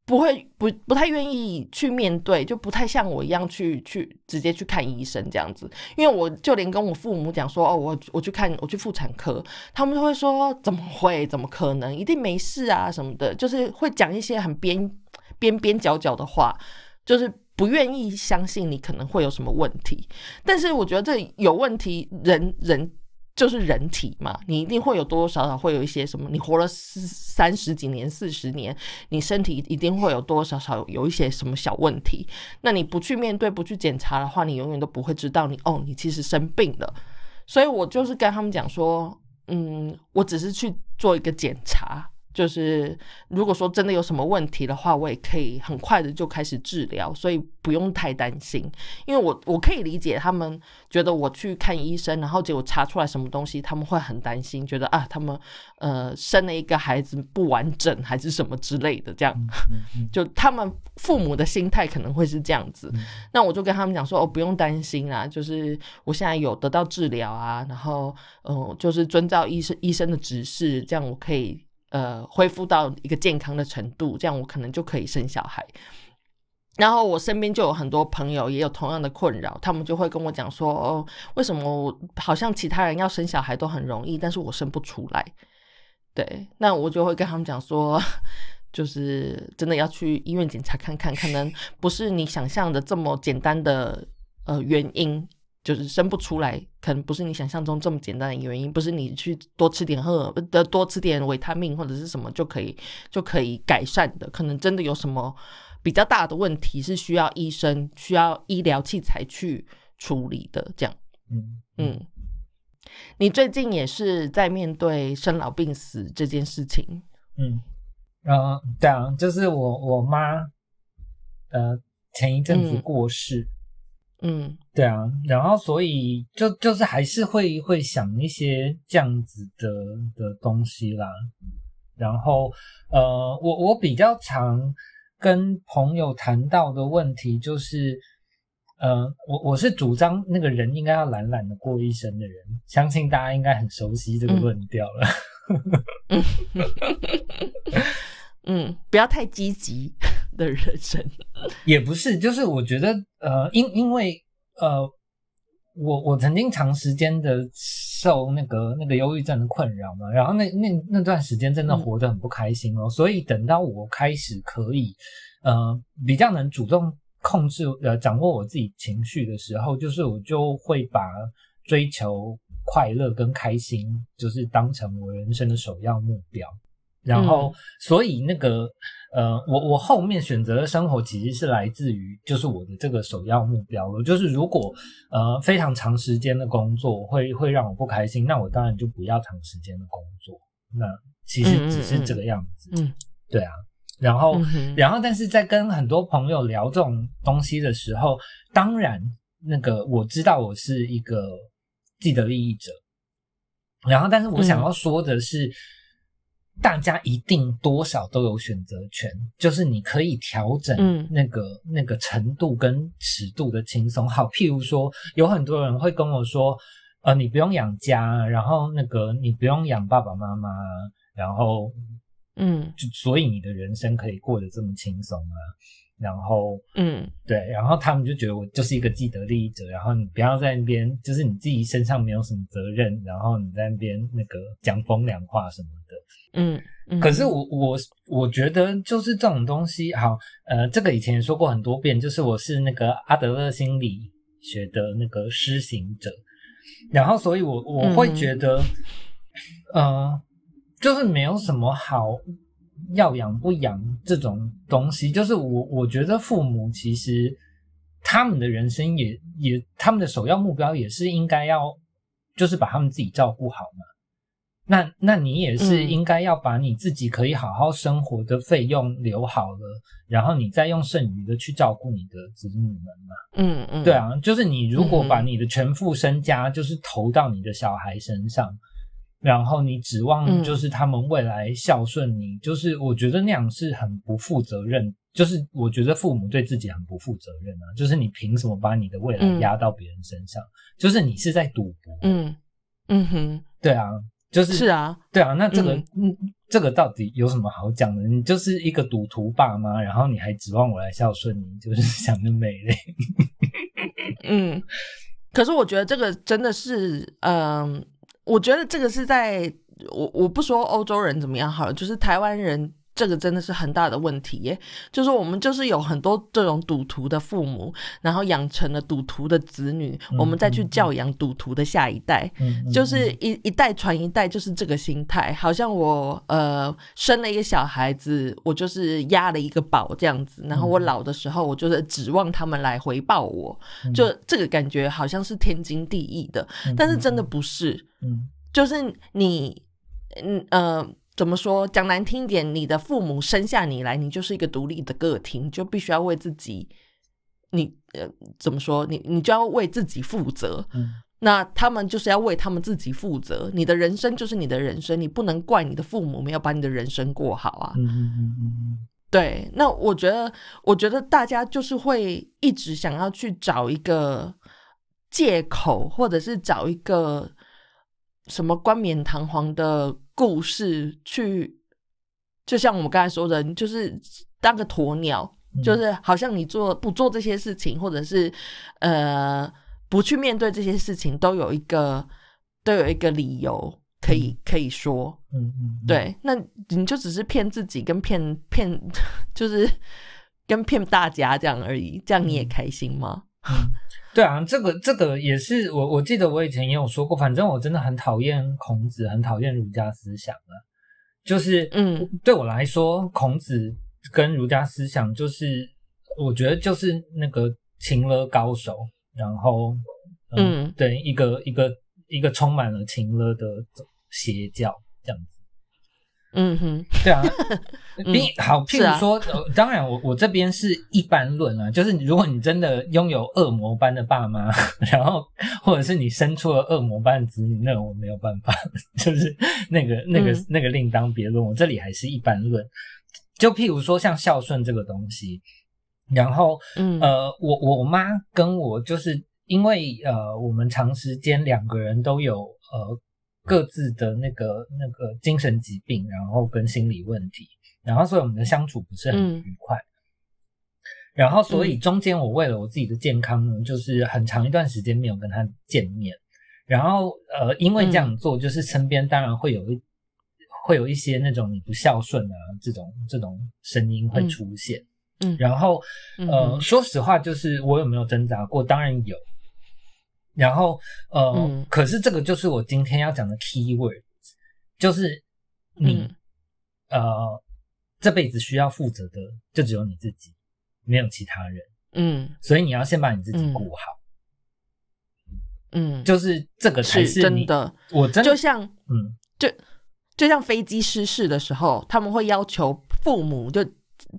[0.09, 5.69] 不会不不太愿意去面对，就不太像我一样去去直接去看医生这样子。
[5.95, 14.91] 因为我就连跟我父母讲说，哦，我我去看我去妇产科，他们就会说怎么会，怎么可能，一定没事啊什么的，就是会讲一些很边
[15.37, 16.57] 边边角角的话，
[17.05, 20.07] 就是不愿意相信你可能会有什么问题。
[20.43, 22.91] 但是我觉得这有问题，人人。
[23.39, 26.27] 就是人体嘛，你一定会有多多少少会有一些什么。
[26.29, 28.75] 你活了四三十几年、四十年，
[29.11, 32.27] 你身体一定会有多多少少有一些什么小问题。
[32.63, 36.93] 那你不去面对、不去检查的话，你永远都不会知道你哦，你其实生病了。
[37.47, 42.09] 所以我就是跟他们讲说，嗯，我只是去做一个检查。
[42.39, 42.97] 就是
[43.27, 48.63] 如果说真的有什么问题的话，我也可以很快的就开始治疗，所以不用太担心。
[49.05, 50.57] 因为我我可以理解他们
[50.89, 55.37] 觉得我去看医生，然后结果查出来什么东西，他们会很担心，觉得啊，他们
[55.79, 59.35] 呃生了一个孩子不完整还是什么之类的，这样
[60.09, 62.89] 就他们父母的心态可能会是这样子。
[63.33, 71.65] 那我就跟他们讲说，哦，不用担心啊，就是我现在有得到治疗啊，然后嗯，就是遵照医生医生的指示，这样我可以。
[71.89, 75.65] 呃，恢复到一个健康的程度，这样我可能就可以生小孩。
[76.77, 85.25] 然后我身边就有很多朋友也有同样的困扰，他们就会跟我讲说：“哦，为什么我好像其他人要生小孩都很容易，但是我生不出来？”
[86.15, 88.01] 对，那我就会跟他们讲说，
[88.71, 94.07] 就是真的要去医院检查看看，可能不是你想象的这么简单的
[94.45, 95.27] 呃原因。
[95.61, 102.75] 就是生不出来，可能不是你想象中这么简单的原因，不是你去多吃点喝的多吃点维他命或者是什么就可以
[103.11, 105.35] 就可以改善的，可能真的有什么
[105.83, 109.67] 比较大的问题是需要医生需要医疗器材去
[109.97, 110.71] 处理的。
[110.77, 110.95] 这样，
[111.29, 112.07] 嗯嗯，
[113.17, 117.03] 你最近也是在面对生老病死这件事情，
[117.35, 117.59] 嗯
[118.23, 120.35] 呃，对啊，就是我我妈
[121.51, 121.77] 呃
[122.13, 123.41] 前一阵子过世。
[123.41, 123.58] 嗯，
[124.73, 129.67] 对啊，然后所以就就是还是会会想一些这样子的
[130.15, 131.07] 的东西啦。
[131.95, 132.51] 然后
[132.91, 134.73] 呃，我我比较常
[135.19, 137.99] 跟朋友谈到的问题就是，
[138.79, 142.35] 呃，我我是主张那个人应该要懒懒的过一生的人，
[142.67, 145.07] 相信大家应该很熟悉这个论调了。
[148.43, 149.93] 嗯，不要太积极
[150.37, 151.05] 的人生，
[151.65, 154.15] 也不是，就是我觉得，呃，因因为
[154.59, 154.81] 呃，
[155.75, 164.95] 我我曾经长时间的受那个那个忧郁症的困扰嘛，然后那那那段时间真的活得很不开心哦，所以等到我开始可以，
[165.43, 171.01] 呃，比较能主动控制呃掌握我自己情绪的时候，就是我就会把
[171.65, 176.47] 追求快乐跟开心，就是当成我人生的首要目标。
[177.01, 178.69] 然后，所以那个，
[179.11, 184.03] 呃，我我后面选择的生活其实是来自于，就是我的这个首要目标了。
[184.03, 184.71] 就是如果
[185.09, 190.39] 呃非常长时间的工作会会让我不开心，那我当然就不要长时间的工作。
[190.77, 190.85] 那
[191.25, 192.69] 其实只是这个样子。
[192.73, 192.93] 嗯，
[193.29, 193.51] 对啊。
[193.99, 194.39] 然后，
[194.77, 198.15] 然后，但是在跟很多朋友聊这种东西的时候，
[198.53, 199.01] 当然
[199.43, 201.23] 那个我知道我是一个
[201.99, 202.71] 既得利益者。
[203.89, 205.51] 然后，但是我想要说的是。
[206.61, 214.07] 大家一定多少都有选择权，就是你可以调整那个那个程度跟尺度的轻松。
[214.07, 216.57] 好，譬如说，有很多人会跟我说，
[217.01, 220.49] 呃，你不用养家，然后那个你不用养爸爸妈妈，
[221.15, 221.71] 然后，
[222.35, 225.39] 嗯，就所以你的人生可以过得这么轻松啊。
[225.99, 235.95] 然后，嗯，对，然后他们就觉得我就是一个既得利益者，然后你不要在那边，就是你自己身上没有什么责任，然后你在那边那个讲风凉话什么的。
[236.91, 246.11] 嗯，可是我我我觉得就是这种东西，好，呃，这个以前说过很多遍，就是我是那个阿德勒心理学的那个施行者，
[246.91, 248.61] 然后所以我我会觉得，
[249.73, 250.21] 呃，
[250.79, 252.15] 就是没有什么好
[252.93, 257.35] 要养不养这种东西，就是我我觉得父母其实
[258.01, 261.75] 他们的人生也也他们的首要目标也是应该要
[262.35, 263.85] 就是把他们自己照顾好嘛。
[264.71, 273.15] 那那你也是应该要把你自己可以好好生活的费用留好了，然后你再用剩余的去照顾你的子女们嘛。
[273.33, 278.47] 嗯嗯，对啊，就是你如果把你的全副身家就是投到你的小孩身上，
[279.21, 284.93] 然后你指望就是他们未来孝顺你，就是我觉得那样是很不负责任。
[285.13, 287.65] 就是我觉得父母对自己很不负责任啊。
[287.75, 290.41] 就是你凭什么把你的未来压到别人身上？
[290.77, 291.97] 就是你是在赌博。
[292.03, 292.35] 嗯
[292.87, 293.89] 嗯哼，对啊。
[294.31, 296.15] 就是是啊，对啊，那这个嗯，
[296.47, 298.03] 这个到底有什么好讲的？
[298.07, 302.75] 你就是一个赌徒爸妈，然后你还指望我来孝顺你，就是想得美嘞。
[304.25, 304.61] 嗯，
[305.33, 307.83] 可是我觉得这个真的是，嗯，
[308.29, 309.51] 我觉得这个是在
[309.89, 312.73] 我我不说欧洲人怎么样好了，就是台湾人。
[312.99, 314.59] 这个真的是很大的问题耶，
[314.91, 322.29] 就是我们就是有很多这种赌徒的父母，然后养成了赌徒的子女，我们再去教养赌徒的下一代，
[322.73, 325.31] 就是一一代传一代，就是这个心态。
[325.31, 333.57] 好像我呃生了一个小孩子，我就是压了一个宝这样子，然后我老的时候，我就是指望他们来回报我，
[333.95, 337.85] 就这个感觉好像是天经地义的，但是真的不是，
[338.51, 339.63] 就是你
[340.21, 340.45] 嗯。
[340.49, 340.85] 呃。
[341.19, 341.67] 怎么说？
[341.67, 346.69] 讲难听点，你的父母生下你来，你就是一个独立的个体，你就必须要为自己，
[347.51, 348.85] 你呃，怎么说？
[348.85, 350.65] 你你就要为自己负责。
[350.73, 353.51] 嗯，那他们就是要为他们自己负责。
[353.53, 357.73] 你的人生就是你的人生，你不能怪你的父母没有把你的人生过好啊。
[357.75, 358.87] 嗯嗯嗯嗯。
[359.09, 360.31] 对，那我觉得，
[360.63, 364.33] 我觉得大家就是会一直想要去找一个
[365.11, 367.29] 借口，或者是找一个
[368.27, 369.93] 什么冠冕堂皇的。
[370.19, 371.57] 故事去，
[372.45, 373.97] 就像我们刚才说的，就是
[374.41, 378.29] 当个鸵鸟，就是好像你做不做这些事情，或者是
[378.79, 379.49] 呃
[379.87, 382.05] 不去面对这些事情，都有一个
[382.65, 386.35] 都有一个理由可以可以说，嗯嗯，对，那
[386.67, 388.69] 你就只是骗自己跟骗骗，
[389.33, 389.71] 就是
[390.45, 393.23] 跟骗大家这样而已，这样你也开心吗？
[394.13, 400.53] 对啊，这个这个也是我我记得我以前也有说过，反正我真的很讨厌孔子，很讨厌儒家思想啊。
[401.23, 403.73] 就是嗯，对我来说，孔子
[404.11, 405.45] 跟儒家思想就是
[406.17, 408.75] 我觉得就是那个情勒高手，
[409.15, 409.75] 然后
[410.35, 411.69] 嗯，对一个一个
[412.07, 413.45] 一个充满了情勒的
[414.09, 414.73] 邪教
[415.03, 415.38] 这样子。
[416.33, 417.23] 嗯哼，对啊，
[418.13, 419.19] 比好，譬如说，
[419.55, 424.51] 当然，我我这边是一般论啊，就是如果你真的拥有恶魔般的爸妈，
[424.91, 425.25] 然后
[425.63, 428.53] 或者是你生出了恶魔般的子女，那我没有办法，
[429.03, 429.35] 就是
[429.71, 431.43] 那个那个那个另当别论。
[431.43, 432.63] 我这里还是一般论，
[433.39, 435.41] 就譬如说像孝顺这个东西，
[436.13, 442.99] 然后，嗯呃，我我妈跟我就是因为呃，我们长时间两个人都有呃。
[443.49, 447.47] 各自的那个那个精神疾病，然后跟心理问题，
[447.83, 449.77] 然后所以我们的相处不是很愉快。
[451.15, 456.15] 然后所以中间我为了我自己的健康呢，就是很长一段时间没有跟他见面。
[456.65, 459.81] 然后呃，因为这样做，就是身边当然会有一
[460.65, 464.79] 会有一些那种你不孝顺啊这种这种声音会出现。
[465.21, 465.81] 嗯，然后
[466.17, 468.63] 呃，说实话，就是我有没有挣扎过？
[468.63, 469.17] 当然有。
[470.39, 470.79] 然后，
[471.11, 474.01] 呃，可是这个就是我今天要讲的 key word，
[474.77, 475.21] 就是
[475.75, 476.09] 你，
[476.89, 477.43] 呃，
[477.99, 479.19] 这辈子需要负责的
[479.53, 480.33] 就只有你自己，
[480.85, 481.61] 没有其他人。
[481.91, 483.99] 嗯，所以你要先把你自己顾好。
[485.73, 487.75] 嗯，就是这个才是真的。
[487.91, 489.51] 我真就像，嗯，就
[490.15, 493.63] 就像飞机失事的时候，他们会要求父母就。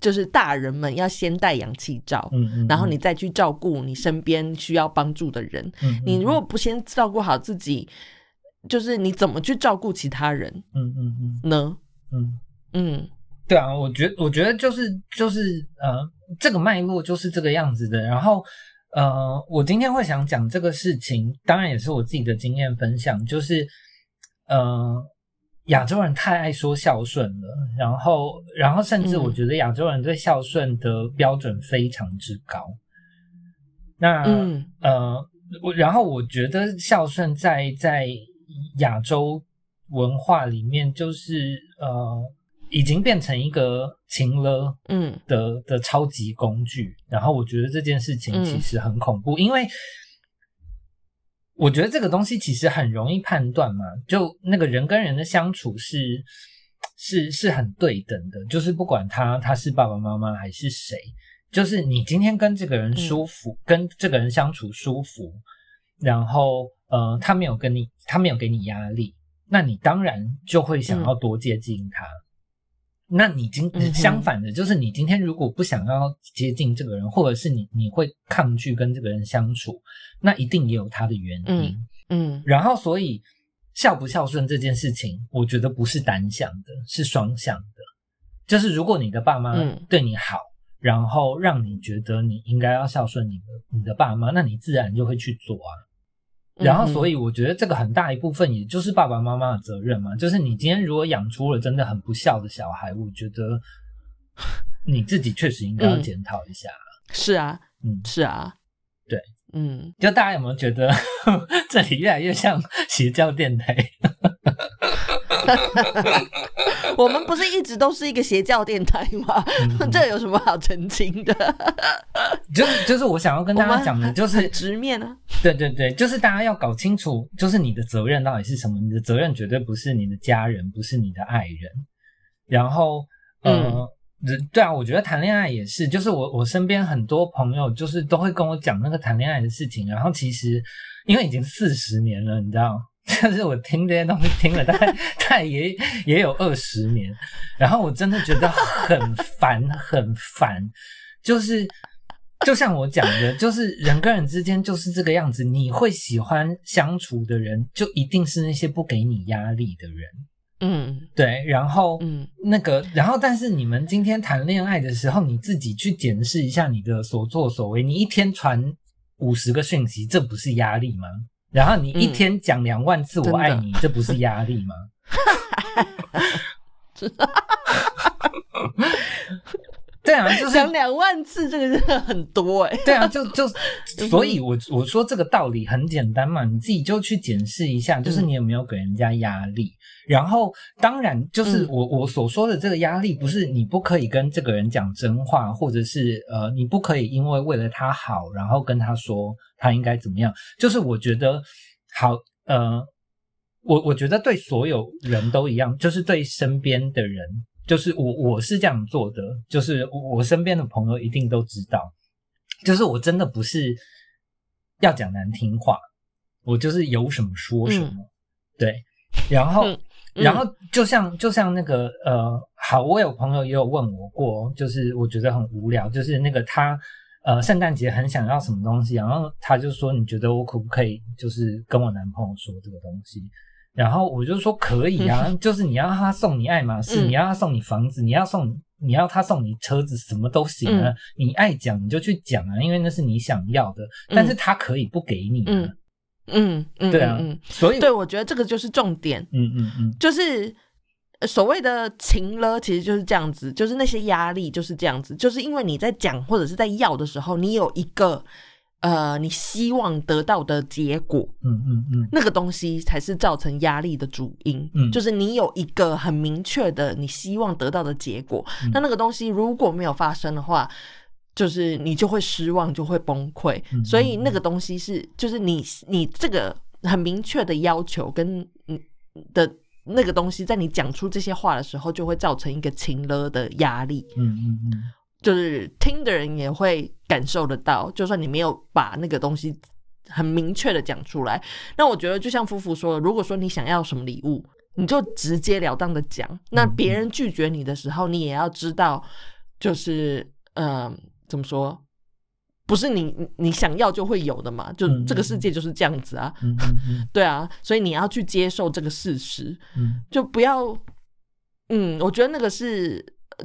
[0.01, 5.73] 就是大人们要先戴氧气罩，嗯然后你再去照顾你身边需要帮助的人。
[5.83, 7.89] 嗯，你如果不先照顾好自己，
[8.69, 10.63] 就是你怎么去照顾其他人？
[10.75, 11.77] 嗯嗯嗯，呢？
[12.13, 12.39] 嗯
[12.73, 13.09] 嗯，
[13.49, 18.01] 对啊，我觉我觉得就是就是呃，这个脉络就是这个样子的。
[18.03, 18.45] 然后
[18.95, 23.67] 呃，我今天会想讲这个事情，当然也是我自己的经验分享，就是
[24.47, 25.05] 呃。
[25.71, 32.67] 亚洲人太爱说孝顺了，然后，然后甚至我觉得亚洲人对孝顺的标准非常之高。
[33.97, 34.25] 那
[34.81, 35.17] 呃，
[35.63, 38.09] 我然后我觉得孝顺在在
[38.79, 39.43] 亚洲
[39.91, 42.23] 文化里面，就是呃，
[42.71, 46.95] 已经变成一个情了嗯的的超级工具。
[47.09, 49.67] 然后我觉得这件事情其实很恐怖，因为。
[51.61, 56.25] 我觉得这个东西其实很容易判断嘛，就那个人跟人的相处是
[56.97, 60.97] 是是很对等的，就是不管他他是爸爸妈妈还是谁，
[61.53, 65.35] 就是你今天跟这个人舒服，跟这个人相处舒服，
[66.01, 69.15] 然后呃他没有跟你他没有给你压力，
[69.47, 72.07] 那你当然就会想要多接近他。
[73.13, 79.83] 那你今相反的，就是你今天如果不想要接近这个人，或者是你你会抗拒跟这个人相处，
[80.21, 81.77] 那一定也有他的原因。
[82.09, 83.21] 嗯，然后所以
[83.75, 87.83] 孝不孝顺这件事情，我觉得不是单向的，是双向的。
[88.47, 89.55] 就是如果你的爸妈
[89.89, 90.39] 对你好，
[90.79, 93.45] 然后让你觉得你应该要孝顺你的
[93.77, 95.71] 你的爸妈，那你自然就会去做啊。
[96.57, 100.15] 然后，所以我觉得这个很大一部分，也就是爸爸妈妈的责任嘛。
[100.17, 103.61] 就是你今天如果养出了真的很不孝的小孩，我觉得
[104.87, 106.69] 你自己确实应该要检讨一下。
[107.13, 108.55] 是啊，嗯，是啊，
[109.09, 109.19] 对，
[109.53, 110.93] 嗯，就大家有没有觉得
[111.71, 113.75] 这里越来越像邪教电台？
[116.97, 119.45] 我们不是一直都是一个邪教电台吗？
[119.91, 121.33] 这有什么好澄清的？
[122.55, 125.17] 就是就是我想要跟大家讲的，就是直面啊。
[125.43, 128.79] 对对对，就是大家要搞清楚，就是你的责任到底是什么？
[128.81, 131.71] 你的责任绝对不是你的家人，不是你的爱人。
[132.47, 133.07] 然后，
[133.43, 133.89] 呃，
[134.53, 139.87] 对啊，我觉得谈恋爱也是，就是我我身边很多朋友，就是都会跟我讲那个谈恋爱的事情。
[139.87, 140.63] 然后其实
[141.07, 142.79] 因为已经四十年了，你知道。
[143.23, 144.87] 但是我听这些东西听了大概
[145.19, 145.75] 大概也
[146.07, 147.13] 也有二十年，
[147.59, 150.63] 然后我真的觉得很烦很烦，
[151.23, 151.67] 就是
[152.47, 160.09] 就像我讲的，就是人跟人之间就是这个样子，你会喜欢相处的人，就一定是那些不给你压力的人，
[160.61, 162.27] 嗯，对，然后嗯。
[162.43, 168.65] 那个，然后但是你们今天谈恋爱的时候，你自己去检视一下你的所作所为，你一天传
[169.19, 171.07] 五十个讯息，这不是压力吗？
[171.51, 174.75] 然后你一天讲两万次“我爱你”，这不是压力吗？
[180.03, 182.79] 对啊，就是讲两万次，这个真的很多哎。
[182.87, 183.47] 对啊，就就
[184.09, 189.71] 所以，我我说这个道理很简单嘛，你自己就去检视一下，就是你有没有给人家压力。
[190.09, 200.33] 然后，当然，就是我我所说的这个压力，不是你不可以跟这个人讲真话，或者是呃，你不可以因为为了他好，然后跟他说他应该怎么样。
[200.59, 201.41] 就是我觉得
[201.95, 202.83] 好，呃，
[203.63, 207.25] 我我觉得对所有人都一样，就是对身边的人，
[207.71, 211.79] 就是我我是这样做的，就是我身边的朋友一定都知道，
[212.65, 213.73] 就是我真的不是
[214.81, 215.79] 要讲难听话，
[216.43, 217.93] 我就是有什么说什么，
[218.59, 218.75] 对，
[219.31, 219.65] 然后。
[220.13, 226.77] 然后就像就像那个呃，好，我有朋友也有问我过，就是我觉得很无聊，就是那个他
[227.25, 233.23] 呃，圣诞节很想要什么东西，然后他就说，你觉得我可不可以就是跟我男朋友说这个东西？
[233.75, 245.45] 然后我就说可以啊， 就是你要他送你爱马仕，你要他送你房子，你要送你要他送你车子，什么都行啊，你爱讲你就去讲啊，因为那是你想要的，但是他可以不给你。
[245.47, 245.71] 嗯。
[246.33, 249.21] 嗯，对啊，所以对我觉得这个就是重点。
[249.33, 250.55] 嗯嗯嗯，就是
[251.27, 258.25] 所谓的情了，其实就是这样子，就是那些压力就是这样子，就是因为你在讲或者是在要的时候，你有一个
[258.81, 261.29] 呃你希望得到的结果。
[261.43, 264.71] 嗯嗯嗯，那个东西才是造成压力的主因。
[264.75, 270.71] 嗯，就是你有一个很明确的你希望得到的结果，那那个东西如果没有发生的话。
[271.33, 278.79] 就是你就会失望，就会崩溃，所以那个东西是，就是你你这个很明确的要求跟你
[279.33, 279.51] 的
[279.85, 284.05] 那个东西，在你讲出这些话的时候，就会造成一个情勒的压力。
[284.17, 284.83] 嗯嗯嗯，
[285.23, 289.59] 就是听的人也会感受得到，就算你没有把那个东西
[290.09, 291.43] 很明确的讲出来，
[291.77, 299.05] 那我觉得就像夫妇说，如果说你想要什么礼物，你就直截了当的讲，那别人拒绝你的时候，你也要知道，
[299.59, 300.97] 就是嗯。
[301.31, 301.81] 怎么说？
[302.67, 304.73] 不是你你想要就会有的嘛？
[304.73, 306.35] 就这个世界就是这样子啊。
[307.15, 309.57] 对啊，所以你要去接受这个事实。
[310.11, 310.77] 就不要。
[311.69, 313.01] 嗯，我觉得那个是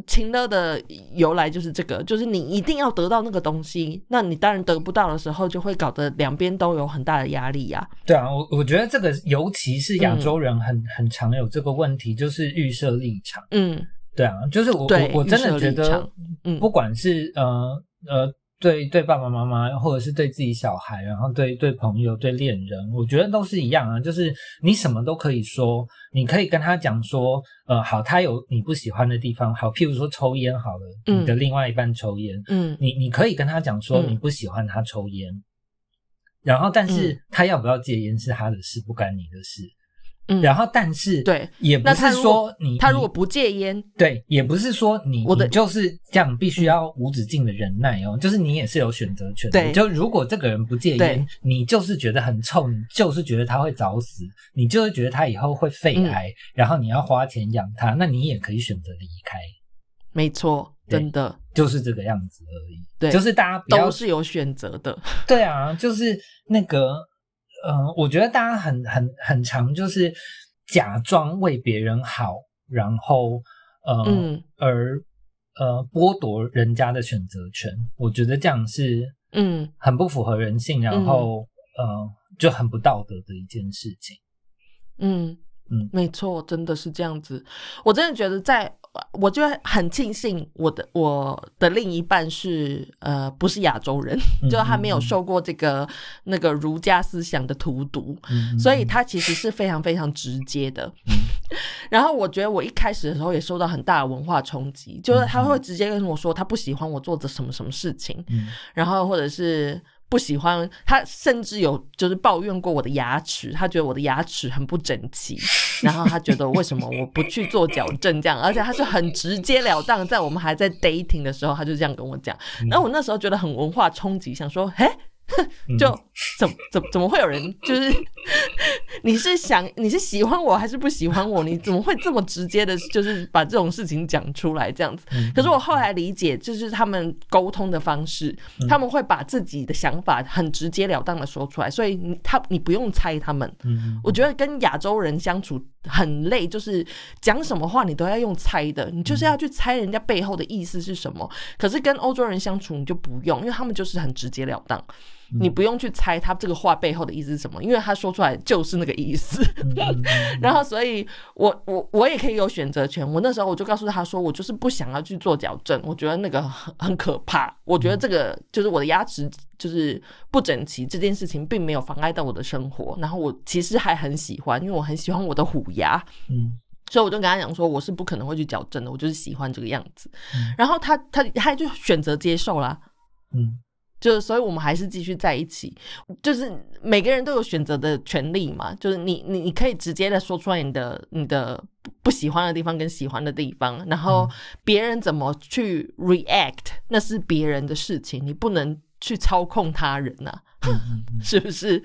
[0.08, 0.82] 情乐的
[1.14, 7.88] 由来，就是这个，就是你一定要得到那个东西，那你当然得不到的时候，就会搞得两边都有很大的压力呀。
[8.06, 13.44] 对啊，我我觉得这个尤其是亚洲人很很常有这个问题，就是预设立场。
[13.52, 13.82] 嗯。
[14.16, 16.10] 对啊，就是我我我真的觉得，
[16.46, 17.44] 嗯，不管是呃
[18.08, 24.00] 呃对对爸爸妈妈，或者是对自己小孩，然后对对朋友、对恋人，我觉得都是一样啊。
[24.00, 24.34] 就是
[24.64, 35.30] 你什么都可以说，你可以跟他讲说，呃，好，他有你不喜欢的地方，好，譬如说抽烟，好了，你的另外一半抽烟，嗯，你你可以跟他讲说你不喜欢他抽烟，
[36.42, 39.64] 然后但是他要不要戒烟是他的事，不干你的事。
[40.28, 49.62] 嗯，然后但是对，也不是说你他如果不戒烟，对，也不是说你我的你就是这样，必须要无止境的忍耐哦，就是你也是有选择权的。
[49.62, 54.24] 对就如果这个人不戒烟，你就是觉得很臭，你就是觉得他会早死，
[54.56, 59.38] 你就是觉得他以后会肺嗯癌，然后你要花钱养他，那你也可以选择离开，
[60.12, 62.84] 没错，真的就是这个样子而已。
[62.98, 64.98] 对就是大家都是有选择的。
[65.28, 66.18] 对啊，就是
[66.48, 66.96] 那个，
[67.68, 70.14] 呃，我觉得大家很很很常就是
[70.68, 72.36] 假装为别人好，
[72.68, 73.42] 然后
[73.86, 74.44] 呃，嗯。
[74.58, 75.02] 而
[75.60, 81.48] 呃剥夺人家的选择权，我觉得这样是嗯，很不符合人性，然后、
[81.78, 84.18] 呃就很不道德的一件事情。
[84.98, 85.38] 嗯
[85.72, 85.90] 嗯。
[85.94, 87.46] 没错，真的是这样子。
[87.84, 88.72] 我真的觉得在，
[89.14, 95.88] 我就很庆幸我的我的另一半是呃不是亚洲人，嗯 就是他没有受过这个
[96.26, 100.92] 那个儒家思想的荼毒，嗯所以他其实是非常非常直接的。
[101.90, 108.48] 然后我觉得我一开始的时候也受到很大的文化冲击，就是他会直接跟我说他不喜欢我做的什么什么事情，嗯。
[108.74, 115.38] 然后或者是不喜欢他，甚至有就是抱怨过我的牙齿，他觉得我的牙齿很不整齐，
[115.82, 118.22] 然后他觉得为什么我不去做矫正。
[118.22, 122.38] 这样，而且他是很直截了当，在我们还在 dating 的时候，他就这样跟我讲，
[122.70, 124.86] 然后我那时候觉得很文化冲击，想说，嘿。
[125.68, 125.88] 嗯就
[126.38, 127.92] 怎怎怎么会有人就是
[129.04, 131.44] 你是想你是喜欢我还是不喜欢我？
[131.44, 135.06] 你怎么会这么直接的，就是把这种事情讲出来这样子？
[135.14, 138.36] 嗯可是我后来理解，就是他们沟通的方式，
[138.70, 143.52] 他们会把自己的想法很直截了当的说出来，所以你他你不用猜他们。
[143.64, 146.86] 嗯我觉得跟亚洲人相处很累，就是
[147.22, 151.30] 讲什么话你都要用猜的，你就是要去猜人家背后的意思是什么。
[151.58, 154.84] 可是跟欧洲人相处你就不用，因为他们就是很直截了当，
[155.40, 159.44] 你不用去猜他这个话背后的意思是什么，因为他说出来就是那个意思。
[159.58, 160.04] 嗯
[160.42, 163.06] 然后，所以我我我也可以有选择权。
[163.10, 167.56] 我那时候我就告诉他说，我就是不想要去做矫正，我觉得那个很很可怕。
[167.64, 170.02] 我觉得这个就是我的牙齿就是
[170.32, 172.98] 不整齐这件事情，并没有妨碍到我的生活。
[173.00, 176.04] 然后我其实还很喜欢，因为我很喜欢我的虎牙。
[176.30, 176.60] 嗯
[176.92, 180.54] 所以我就跟他讲说，我是不可能会去矫正的，我就是喜欢这个样子嗯。
[180.56, 182.80] 然后他他他就选择接受啦，
[183.34, 183.58] 嗯
[184.00, 185.76] 就是所以我们还是继续在一起。
[186.22, 194.30] 就是每个人都有选择的权利嘛，就是你你你可以直接的说出来你的你的不不喜欢的地方跟喜欢的地方，然后
[194.64, 200.32] 别人怎么去 react 那是别人的事情，你不能去操控他人呐、
[200.68, 201.84] 嗯嗯 是不是？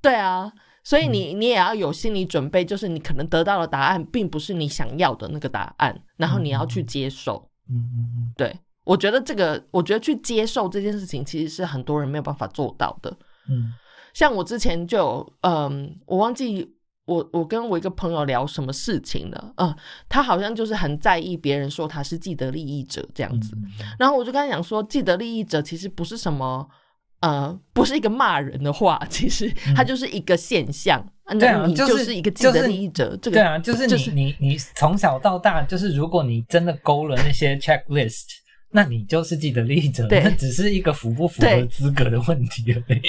[0.00, 0.52] 对啊，
[0.82, 7.48] 所以你你也要有心理准备，就是你可能得到的答案并不是你想要的那个答案，然后你要去接受。
[7.70, 8.54] 嗯嗯对
[8.84, 13.10] 我觉得这个，我觉得去接受这件事情，其实是很多人没有办法做到的。
[13.50, 13.72] 嗯
[14.12, 16.72] 像我之前就有，嗯，我忘记
[17.06, 19.74] 我我跟我一个朋友聊什么事情了，嗯，
[20.08, 23.64] 他好像就是很在意别人说他是既得利益者这样子，嗯
[23.98, 26.68] 然后我就跟他讲说，既得利益者其实不是什么。
[27.20, 31.02] 呃，不是一个骂人的话，其实它就是一个现象。
[31.24, 33.16] 嗯对啊你就是是一个既就是得利益者。
[33.16, 38.26] 这个对啊，就是你、就是你你从小到大，就是如果你真的勾了那些 checklist，
[38.76, 43.00] 那你就是既得利益者，对那只是一个符不符合资格的问题而已。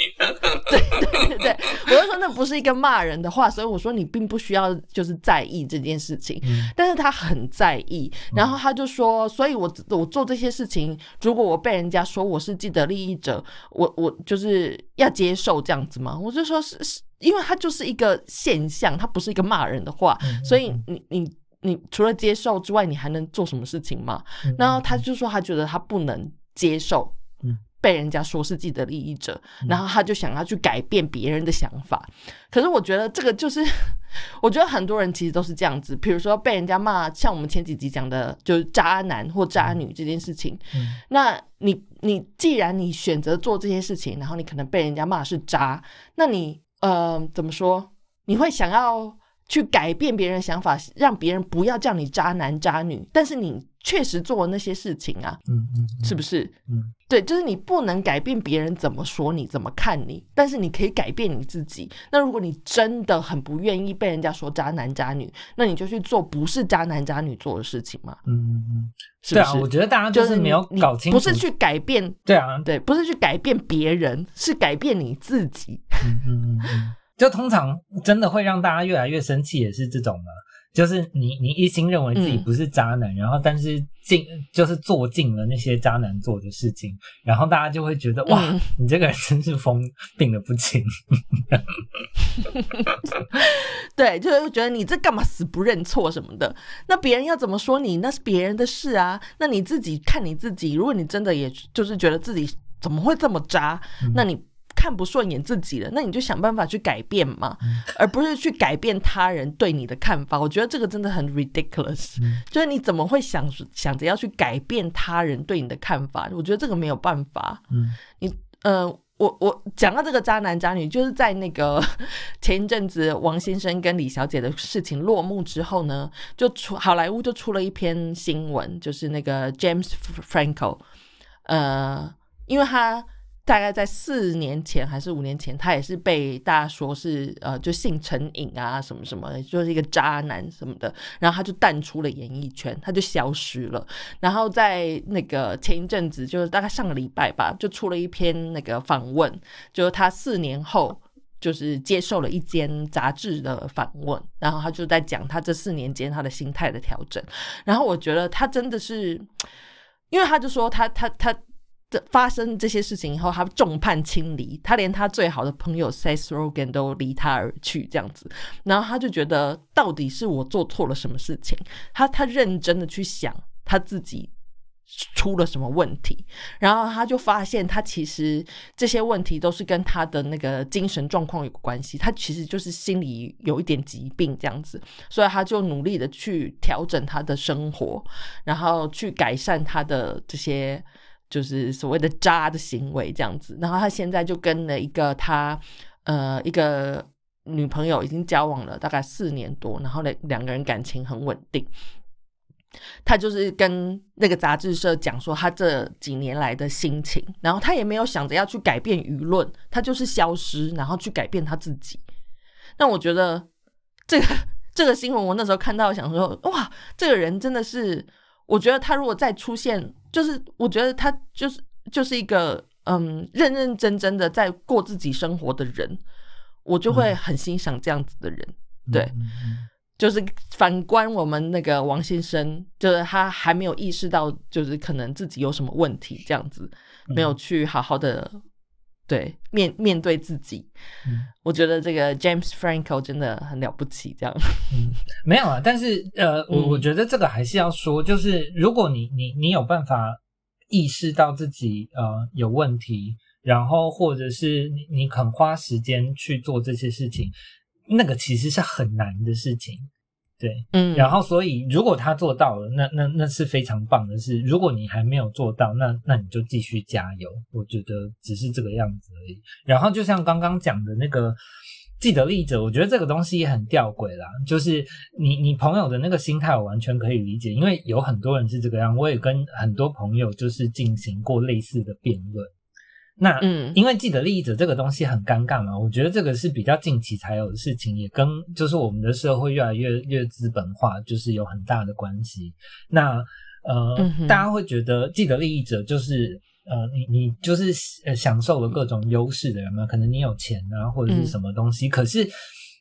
[0.70, 1.56] 对对对，
[1.86, 6.40] 我就说那不是一个骂人的话，所以我说你并不需要就是在意这件事情。
[6.44, 13.42] 嗯但是他很在意，然后他就说，所以我我做这些事情，如果我被人家说我是既得利益者，
[13.72, 16.16] 我我就是要接受这样子吗？
[16.16, 21.28] 我就说是是，因为它就是一个现象，它不是一个骂人的话，嗯所以你你
[21.66, 24.22] 你除了接受之外，你还能做什么事情吗？
[24.58, 27.12] 然后他就说他觉得他不能接受
[27.42, 27.58] 嗯。
[27.78, 32.04] 被人家说是自己的利益者，然后他就想要去改变别人的想法。
[32.50, 33.64] 可是我觉得这个就是，
[34.42, 35.94] 我觉得很多人其实都是这样子。
[35.94, 40.58] 比如说被人家骂，像我们前几集讲的，就是渣男或渣女这件事情。
[40.74, 45.80] 嗯那你你既然你选择做这些事情，然后你可能被人家骂是渣，
[46.16, 47.92] 那你呃怎么说？
[48.24, 49.16] 你会想要
[49.48, 56.44] 去改变别人的想法，让别人不要叫你渣男渣女，但是你确实做了那些事情啊，嗯嗯是不是？
[56.68, 61.88] 嗯对，就是你不能改变别人怎么说你、怎么看你，但是你可以改变你自己。
[62.10, 68.90] 那如果你真的很不愿意被人家说渣男渣女，那你就去做不是渣男渣女做的事情嘛，嗯嗯嗯，
[69.22, 69.52] 是不是？
[69.52, 75.80] 对啊，我觉得大家就是没有搞清楚，不是去改变，对啊，对，不是去改变别人，是改变你自己。
[76.04, 80.24] 嗯嗯嗯嗯，就通常真的会让大家越来越生气，也是这种嘛。
[80.74, 86.94] 就是你你一心认为自己嗯不是渣男，然后但是尽就是做尽了那些渣男做的事情，
[87.24, 89.80] 然后大家就会觉得哇，嗯你这个人真是疯
[90.18, 90.84] 病的不轻。
[93.96, 96.54] 对，就是觉得你这干嘛死不认错什么的。
[96.88, 99.18] 那别人要怎么说你，那是别人的事啊。
[99.38, 102.46] 那你自己看你自己，如果你真的也就是觉得自己
[102.82, 103.80] 怎么会这么渣，
[104.14, 104.38] 那你
[104.76, 107.56] 看不顺眼自己了，那你就想办法去改变嘛，
[107.98, 110.38] 而不是去改变他人对你的看法。
[110.38, 112.18] 我觉得这个真的很 ridiculous，、
[112.50, 116.28] 就是你怎么会想想着要去改变他人对你的看法？
[116.32, 117.60] 我觉得这个没有办法。
[117.70, 121.82] 嗯，你呃，我我讲到这个渣男渣女，就是在那个
[122.42, 129.90] 前一阵子王先生跟李小姐的事情落幕之后呢，就出好莱坞就出了一篇新闻，就是那个 James
[130.22, 130.78] Franco，
[131.44, 132.14] 呃，
[132.44, 133.02] 因为他。
[133.46, 140.92] 大概在四年前还是五年前，他也是被大家说是呃，就性成瘾啊，什么什么的，就是一个渣男什么的。
[141.20, 143.86] 然后他就淡出了演艺圈，他就消失了。
[144.18, 149.32] 然后在那个前一阵子，就是大概上个礼拜吧，就出了一篇那个访问，
[149.72, 151.00] 就是他四年后
[151.40, 157.22] 就是接受了一间杂志的访问，然后他就在讲他这四年间他的心态的调整。
[157.64, 159.14] 然后我觉得他真的是，
[160.10, 161.32] 因为他就说他他他。
[162.10, 168.30] 发生这些事情以后，他众叛亲离，他连他最好的朋友 Seth Rogen 都离他而去，这样子。
[168.64, 171.58] 然后他就觉得，到底是我做错了什么事情？
[171.92, 173.34] 他他认真的去想
[173.64, 174.30] 他自己
[175.14, 176.24] 出了什么问题，
[176.60, 178.44] 然后他就发现，他其实
[178.76, 181.98] 这些问题都是跟他的那个精神状况有关系。
[181.98, 184.80] 他其实就是心里有一点疾病这样子，
[185.10, 188.04] 所以他就努力的去调整他的生活，
[188.44, 190.82] 然后去改善他的这些。
[191.28, 195.58] 就是所谓的渣的行为这样子，然后他现在就跟了一个他
[196.04, 197.04] 呃一个
[197.44, 201.66] 女朋友已经交往了大概四年多，然后两两个人感情很稳定。
[203.04, 211.98] 他就是跟那个杂志社讲说他这几年来的心情，然后他也没有想着要去改变舆论，他就是消失，然后去改变他自己。
[212.78, 213.48] 那我觉得
[214.06, 214.26] 这个
[214.74, 218.06] 这个新闻我那时候看到，想说哇，这个人真的是。
[218.48, 221.60] 我觉得他如果再出现，就是我觉得他就是
[221.92, 225.98] 就是一个嗯认认真真的在过自己生活的人，
[226.62, 228.54] 我就会很欣赏这样子的人。
[228.90, 236.70] 对，嗯就是反观我们那个王先生，就是他还没有意识到，就是可能自己有什么问题，这样子
[237.08, 238.30] 没有去好好的
[239.06, 240.66] 对面面对自己。
[241.06, 244.34] 嗯我觉得这个 James Franco 真的很了不起，这样。
[244.72, 244.90] 嗯，
[245.24, 250.12] 没有啊，但是呃，我嗯我觉得这个还是要说，就是如果你你你有办法
[250.68, 257.30] 意识到自己呃有问题，然后或者是你你肯花时间去做这些事情，
[257.88, 259.74] 那个其实是很难的事情，
[260.38, 260.50] 对。
[260.72, 264.40] 嗯，然后，所以如果他做到了，那那那是非常棒的事。
[264.42, 267.30] 如果你还没有做到，那那你就继续加油。
[267.52, 269.40] 我觉得只是这个样子而已。
[269.64, 271.34] 然后，就像刚刚讲的那个
[271.98, 274.26] 既得利益者，我觉得这个东西也很吊诡啦。
[274.46, 274.84] 就是
[275.18, 278.94] 你你朋友的那个心态，我完全可以理解，因为有很多人是这个样。
[278.96, 282.46] 我也跟很多朋友就是进行过类似的辩论。
[283.18, 283.72] 那嗯。
[283.74, 292.52] 因为既得利益者这个东西很尴尬嘛，我觉得这个是比较近期才有的事情，也跟就是我们的社会越来越越资本化，就是有很大的关系。
[292.88, 293.22] 那
[293.64, 297.72] 呃，嗯大家会觉得既得利益者就是呃，你你就是
[298.04, 302.28] 呃享受了各种优势的人嘛，可能你有钱啊，或者是什么东西，可是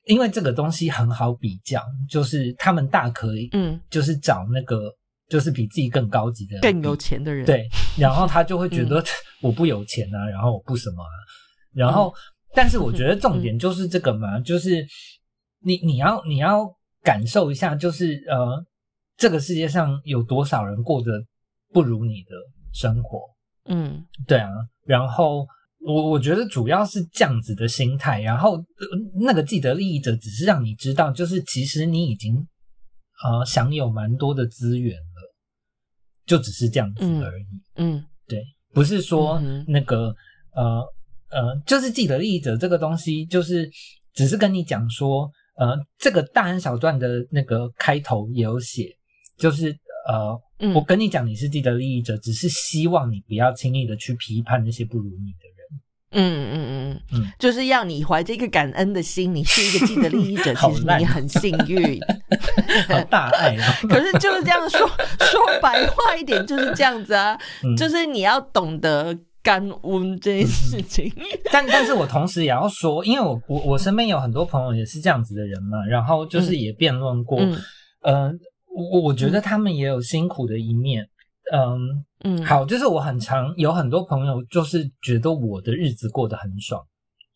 [0.05, 3.79] 因为这个东西很好比较，就是他们大可以嗯。
[3.89, 4.91] 就是找那个
[5.27, 7.67] 就是比自己更高级的，更有钱的人，对，
[7.97, 9.03] 然后他就会觉得
[9.41, 11.09] 我不有钱啊，然后我不什么啊，
[11.73, 12.13] 然后，
[12.53, 14.85] 但是我觉得 重点就是这个嘛，就是
[15.61, 16.67] 你你要你要
[17.01, 18.63] 感受一下，就是呃，
[19.17, 21.11] 这个世界上有多少人过着
[21.73, 22.29] 不如你的
[22.73, 23.19] 生活，
[23.65, 24.05] 嗯。
[24.27, 24.49] 对啊，
[24.85, 25.45] 然后
[25.79, 28.63] 我我觉得主要是这样子的心态，然后、呃
[29.19, 32.35] 那个既得利益者只是让你知道，就是其实你已经
[33.23, 35.04] 呃享有蛮多的资源了，
[36.25, 37.43] 就只是这样子嗯而已。
[37.75, 40.13] 嗯对不是说那个、
[40.53, 40.81] 呃
[41.29, 43.69] 呃，就是既得利益者这个东西，就是
[44.13, 48.95] 只是跟你讲说，呃，这个大恩小传的那个开头也有写，
[49.37, 49.69] 就是
[50.07, 55.54] 呃，嗯我跟你讲你是既得利益者，只是希望你不要轻易的去批判那些不如你的人。
[56.15, 61.99] 嗯嗯嗯嗯嗯，就是要你怀着一个感恩的心，你是一个既得利益者， 其实你很幸运。
[62.87, 63.73] 好大爱啊！
[63.87, 71.11] 可是就是这样说，说白话一点就是这样子啊，嗯就是你要懂得感恩这件事情。
[71.51, 77.57] 但但是我同时也要说，因为我我我身边有很多朋友也是这样子的人嘛，然后就是也辩论过，嗯
[78.01, 78.31] 呃，
[78.91, 81.07] 我我觉得他们也有辛苦的一面。
[81.51, 86.83] 嗯嗯，好，就是我很常有很多朋友，就是觉得我的日子过得很爽，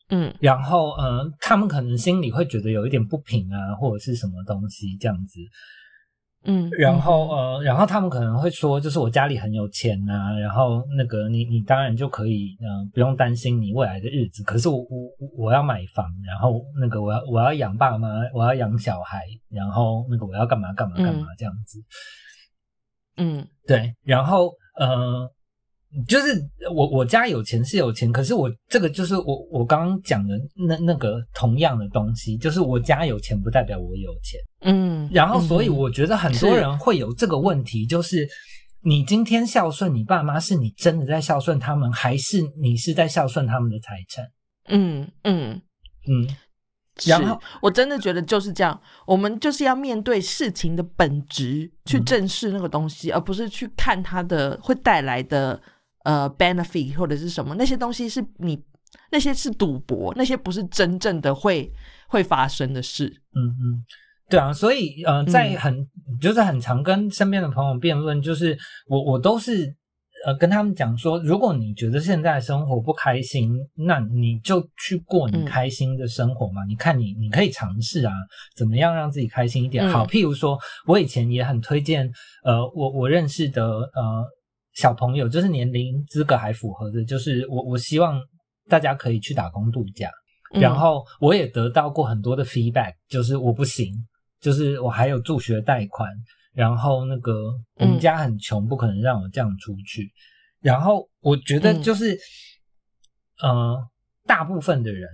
[0.09, 5.39] 嗯然后呃，他们可能心里会觉得有一点不平啊，或者是什么东西这样子。
[6.45, 14.41] 嗯，然后嗯呃，然后他们可能会说，就是我家里很有钱啊、然后那个你你当然就可以呃不用担心你未来的日子。
[14.43, 21.77] 可是我我我要买房，然后那个我要我要养爸妈，我要养小孩，然后那个我要干嘛干嘛干嘛这样子。
[21.77, 21.83] 嗯
[23.67, 25.29] 对，然后呃，
[26.07, 26.39] 就是
[26.73, 30.35] 我我家有钱是有钱，可是我这个就是我我刚刚讲的
[30.67, 34.39] 那那个同样的东西，就是我家有钱不代表我有钱。
[34.61, 38.27] 嗯，然后，所以嗯我觉得很多人会有这个问题，就是
[38.83, 44.25] 你今天孝顺你爸妈，是你真的在孝顺他们，还是你是在孝顺他们的财产？
[44.67, 45.61] 嗯嗯。
[46.07, 46.35] 嗯，是
[47.05, 52.05] 然后我真的觉得就是这样，我们就是要面对事情的本质，去嗯。
[52.05, 55.61] 正视那个东西，而不是去看它的会带来的
[56.03, 57.55] 呃 benefit 或者是什么。
[57.55, 58.61] 那些东西是你
[59.11, 61.71] 那些是赌博，那些不是真正的会
[62.07, 63.21] 会发生的事。
[63.35, 63.85] 嗯嗯，
[64.29, 65.57] 对啊，所以呃，在嗯。
[65.57, 65.87] 很、
[66.19, 69.75] 就是很常跟身边的朋友辩论，就是我我都是
[70.25, 76.63] 呃跟他们讲说，如果你觉得现在生活不开心，那你就去过你嗯开心的生活嘛。
[76.65, 78.13] 你看你你可以尝试啊，
[78.55, 79.85] 怎么样让自己开心一点。
[79.85, 80.57] 嗯好，譬如说
[80.87, 82.09] 我以前也很推荐
[82.43, 84.25] 呃我我认识的呃
[84.73, 88.21] 小朋友，就是年龄资格还符合的，就是我我希望
[88.67, 90.09] 大家可以去打工度假。
[90.53, 93.93] 嗯然后我也得到过很多的 feedback，就是我不行，
[94.41, 96.09] 就是我还有助学贷款，
[96.53, 97.99] 然后那个我们嗯。
[97.99, 100.11] 家很穷，不可能让我这样出去。
[100.61, 101.81] 然后我觉得嗯。
[101.81, 102.17] 就是，
[103.41, 103.87] 呃，
[104.25, 105.09] 大部分的人，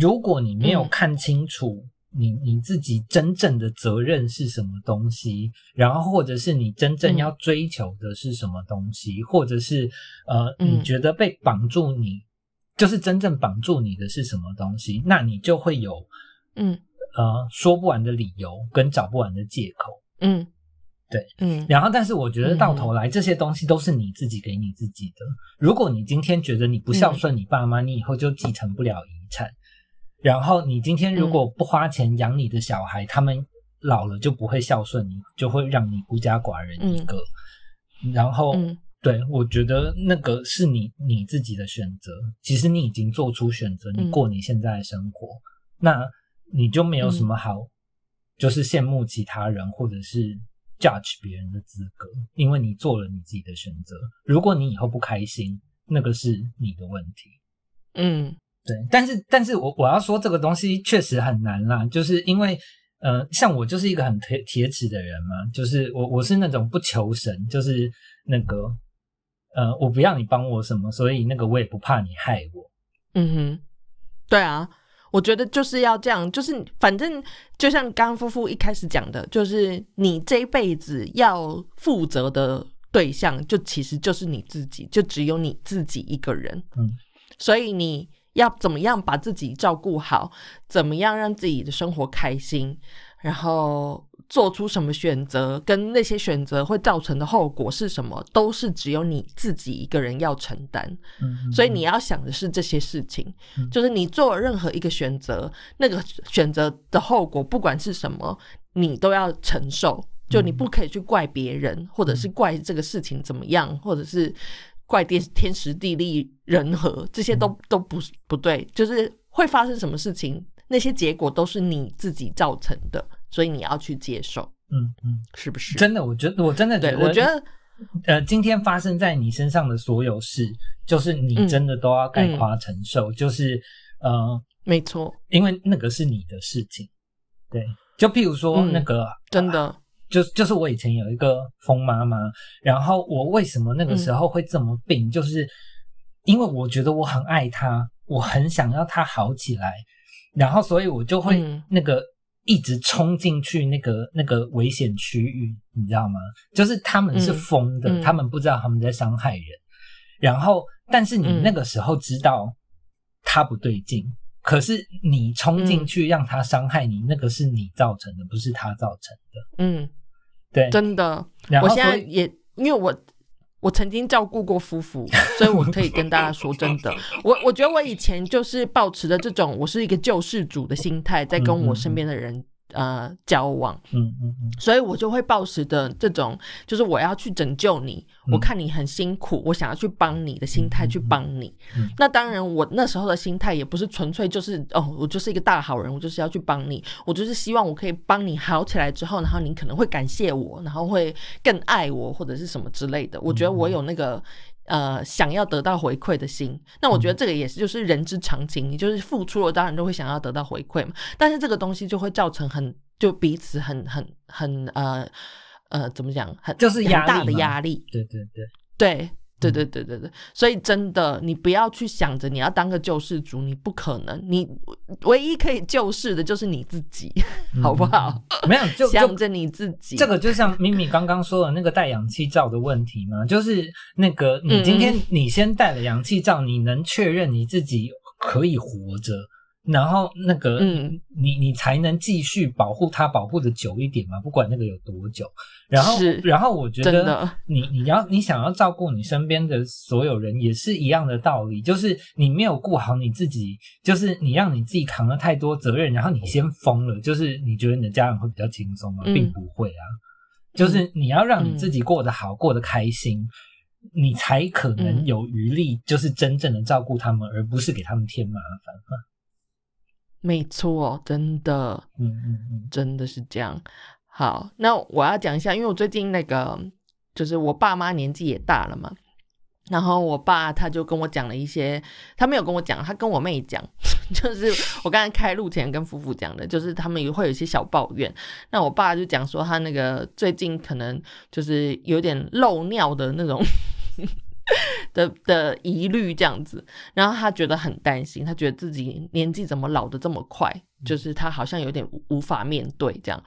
[0.00, 0.88] 如果你没有嗯。
[0.88, 7.16] 看清楚你你自己真正的责任是什么东西，然后或者是你真正嗯。
[7.16, 9.90] 要追求的是什么东西，或者是
[10.26, 10.78] 呃，嗯。
[10.78, 12.22] 你觉得被绑住你，
[12.76, 16.06] 就是真正绑住你的是什么东西，那你就会有
[16.56, 16.78] 嗯。
[17.16, 20.02] 呃说不完的理由跟找不完的借口。
[20.20, 20.46] 嗯，
[21.10, 25.24] 对，嗯然后，但是我觉得到嗯头来，这些东西都是你自己给你自己的。
[25.58, 29.50] 如果你今天觉得你不孝顺你爸妈，你以后就继承不了遗产。
[30.22, 33.46] 然后你今天如果不花钱养你的小孩，他们
[33.82, 37.18] 老了就不会孝顺你，就会让你孤家寡人一个。
[38.12, 42.10] 然后，嗯对我觉得那个是你你自己的选择。
[42.42, 45.28] 其实你已经做出选择，你嗯过你现在的生活，
[45.78, 46.02] 那
[46.52, 47.54] 你就没有什么好，
[48.36, 50.18] 就是羡慕其他人或者是
[50.78, 53.96] judge 别人的资格，因为你做了你自己的选择。
[54.24, 57.30] 如果你以后不开心，那个是你的问题。
[57.94, 62.58] 嗯对，但是但是我我要说这个东西确实很难啦，就是因为
[62.98, 67.90] 呃，像我就是一个很铁铁齿的人嘛，就是我我是那种不求神，就是
[68.26, 68.56] 那个
[69.54, 72.70] 呃，我不要你帮我什么，所以那个我也不怕你害我。
[73.14, 73.60] 嗯哼，
[74.28, 74.68] 对啊，
[75.16, 77.22] 我觉得就是要这样，就是反正
[77.56, 86.62] 就像刚刚夫妇一开始讲的，就是你这一辈子要负责的对象，就其实就是你自己，就只有你自己一个人。
[86.76, 86.90] 嗯，
[87.38, 90.30] 所以你要怎么样把自己照顾好，
[90.68, 92.78] 怎么样让自己的生活开心，
[93.22, 100.98] 然后做出什么选择，跟那些选择会造成的后果是什么，都是只有你自己一个人要承担。
[101.20, 108.38] 嗯，所以你要想的是这些事情，嗯就是你做任何一个选择，那个选择的后果不管是什么，
[108.74, 110.04] 你都要承受。
[110.28, 114.34] 就你不可以去怪别人，或者是怪这个事情怎么样，或者是
[114.84, 118.66] 怪天天时地利人和，这些都都不是不对。
[118.74, 125.76] 就是会发生什么事情，那些结果都是你自己造成的，所以你要去接受，嗯嗯，是不是？
[125.76, 127.42] 真的，我觉得我真的觉对，得，我觉得
[128.04, 130.46] 呃，今天发生在你身上的所有事，
[130.86, 131.48] 就是你嗯。
[131.48, 133.60] 真的都要概括承受，就是
[134.00, 136.88] 呃，没错，因为那个是你的事情。
[137.50, 137.64] 对，
[137.98, 139.74] 就譬如说嗯那个，真的，
[140.08, 142.16] 就就是我以前有一个疯妈妈，
[142.62, 145.46] 然后我为什么那个时候会这么病，就是
[146.24, 149.74] 因为我觉得我很爱她，我很想要她好起来，
[150.34, 151.62] 然后所以我就会嗯。
[151.70, 152.02] 那个
[152.46, 156.18] 一直冲进去那个那个危险区域，你知道吗？
[156.54, 159.44] 就是他们是嗯疯的，嗯他们不知道他们在伤害人，
[160.20, 162.54] 然后但是你嗯那个时候知道
[163.22, 164.04] 他不对劲。
[164.40, 169.64] 可是你冲进嗯去让他伤害你，那个是你造成的，不是他造成的。
[169.64, 169.90] 嗯，
[170.52, 171.26] 对，真的。
[171.48, 172.96] 然后我现在也因为我
[173.60, 175.06] 我曾经照顾过夫妇，
[175.38, 176.94] 所以我可以跟大家说真的，
[177.24, 182.44] 我我觉得我以前就是保持着这种我是一个救世主的心态，在跟我身边的人。
[182.76, 191.52] 呃交往，嗯嗯嗯，所以我就会抱持的这种，就是我要去拯救你，我看你很辛苦，我想要去帮你的心态去帮你。
[191.76, 203.20] 嗯那当然，我那时候的心态也不是纯粹就是哦，我就是一个大好人，我就是要去帮你，我就是希望我可以帮你好起来之后，然后你可能会感谢我，然后会更爱我或者是什么之类的。
[203.20, 204.22] 我觉得我有那个。
[204.66, 210.92] 呃，想要得到回馈的心，那我觉得这个也是就是人之常情，你就是付出了，当然都会想要得到回馈嘛。
[211.16, 215.08] 但是这个东西就会造成很就彼此很很很呃
[215.70, 218.44] 呃怎么讲，很就是很大的压力，对对对，
[218.76, 219.10] 对。
[219.38, 224.48] 对对对对对，所以真的，你不要去想着你要当个救世主，你不可能，你
[225.02, 227.12] 唯一可以救世的就是你自己，
[227.62, 228.22] 好不好？
[228.48, 234.78] 没有想着你自己，这个就像咪咪刚刚说的那个带氧气罩的问题嘛，就是那个你今嗯。
[234.78, 238.68] 天你先带了氧气罩，你能确认你自己可以活
[239.02, 239.12] 着，
[239.66, 245.26] 然后那个嗯你你才能继续保护它，保护的久一点嘛，不管那个有多久。
[245.68, 259.02] 然后然后我觉得你你要你想要照顾你身边的所有人，也是一样的道理，就是你没有顾好你自己，就是你让你自己扛了太多责任，然后你先疯了，就是你觉得你的家人会比较轻松吗？
[259.06, 259.82] 嗯并不会啊，
[260.54, 263.26] 就是你要让你自己过得好，过得开心。
[263.94, 268.74] 你才可能嗯有余力，就是真正的照顾他们，而不是给他们添麻烦。
[270.26, 271.80] 没错，真的。
[272.00, 273.62] 嗯嗯嗯，真的是这样。
[274.08, 276.58] 好，那我要讲一下，因为我最近那个
[277.14, 278.92] 就是我爸妈年纪也大了嘛，
[279.70, 281.80] 然后我爸他就跟我讲了一些，
[282.16, 283.62] 他没有跟我讲，他跟我妹讲，
[284.12, 284.52] 就是
[284.82, 288.12] 我刚才开录前跟夫妇讲的，就是他们也会有一些小抱怨。
[288.50, 291.00] 那我爸就讲说他那个最近可能
[291.30, 293.40] 就是有点漏尿的那种。
[294.94, 300.50] 的的疑虑这样子，然后他觉得很担心，他觉得自己年纪怎么老的这么快，
[300.84, 303.20] 就是他好像有点无无法面对这样。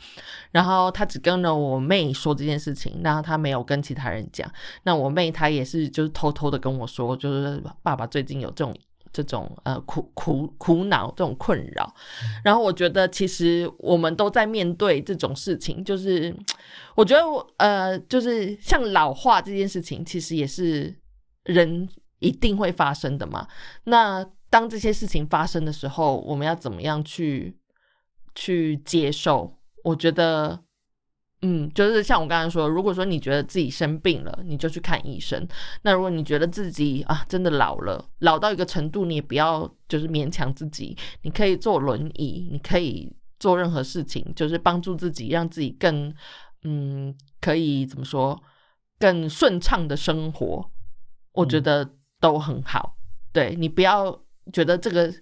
[0.52, 4.50] 然后他只跟了我妹说这件事情，然后他没有跟其他人讲。
[4.84, 8.74] 那我妹她也是就是偷偷的跟我说，就是爸爸最近有这种
[9.12, 11.94] 这种呃苦苦苦恼这种困扰。
[12.46, 16.34] 然后我觉得其实我们都在面对这种事情，就是
[16.96, 20.96] 我觉得我呃就是像老化这件事情，其实也是。
[21.44, 23.48] 人一定会发生的嘛？
[23.86, 27.58] 那当这些事情发生的时候，我们要怎么样去
[28.36, 29.60] 去接受？
[29.84, 30.60] 我觉得，
[31.42, 35.48] 嗯，就是像我刚才说，如果说你觉得自己生病了，你就去看医生。
[35.84, 46.14] 那如果你觉得自己啊真的老了，老到一个程度，你也不要就是勉强自己，你可以坐轮椅，你可以做任何事情，就是帮助自己，让自己更
[46.64, 48.42] 嗯，可以怎么说，
[49.00, 50.70] 更顺畅的生活。
[51.32, 52.96] 我觉得都很好，
[53.32, 54.20] 对你不要
[54.52, 55.14] 觉得这个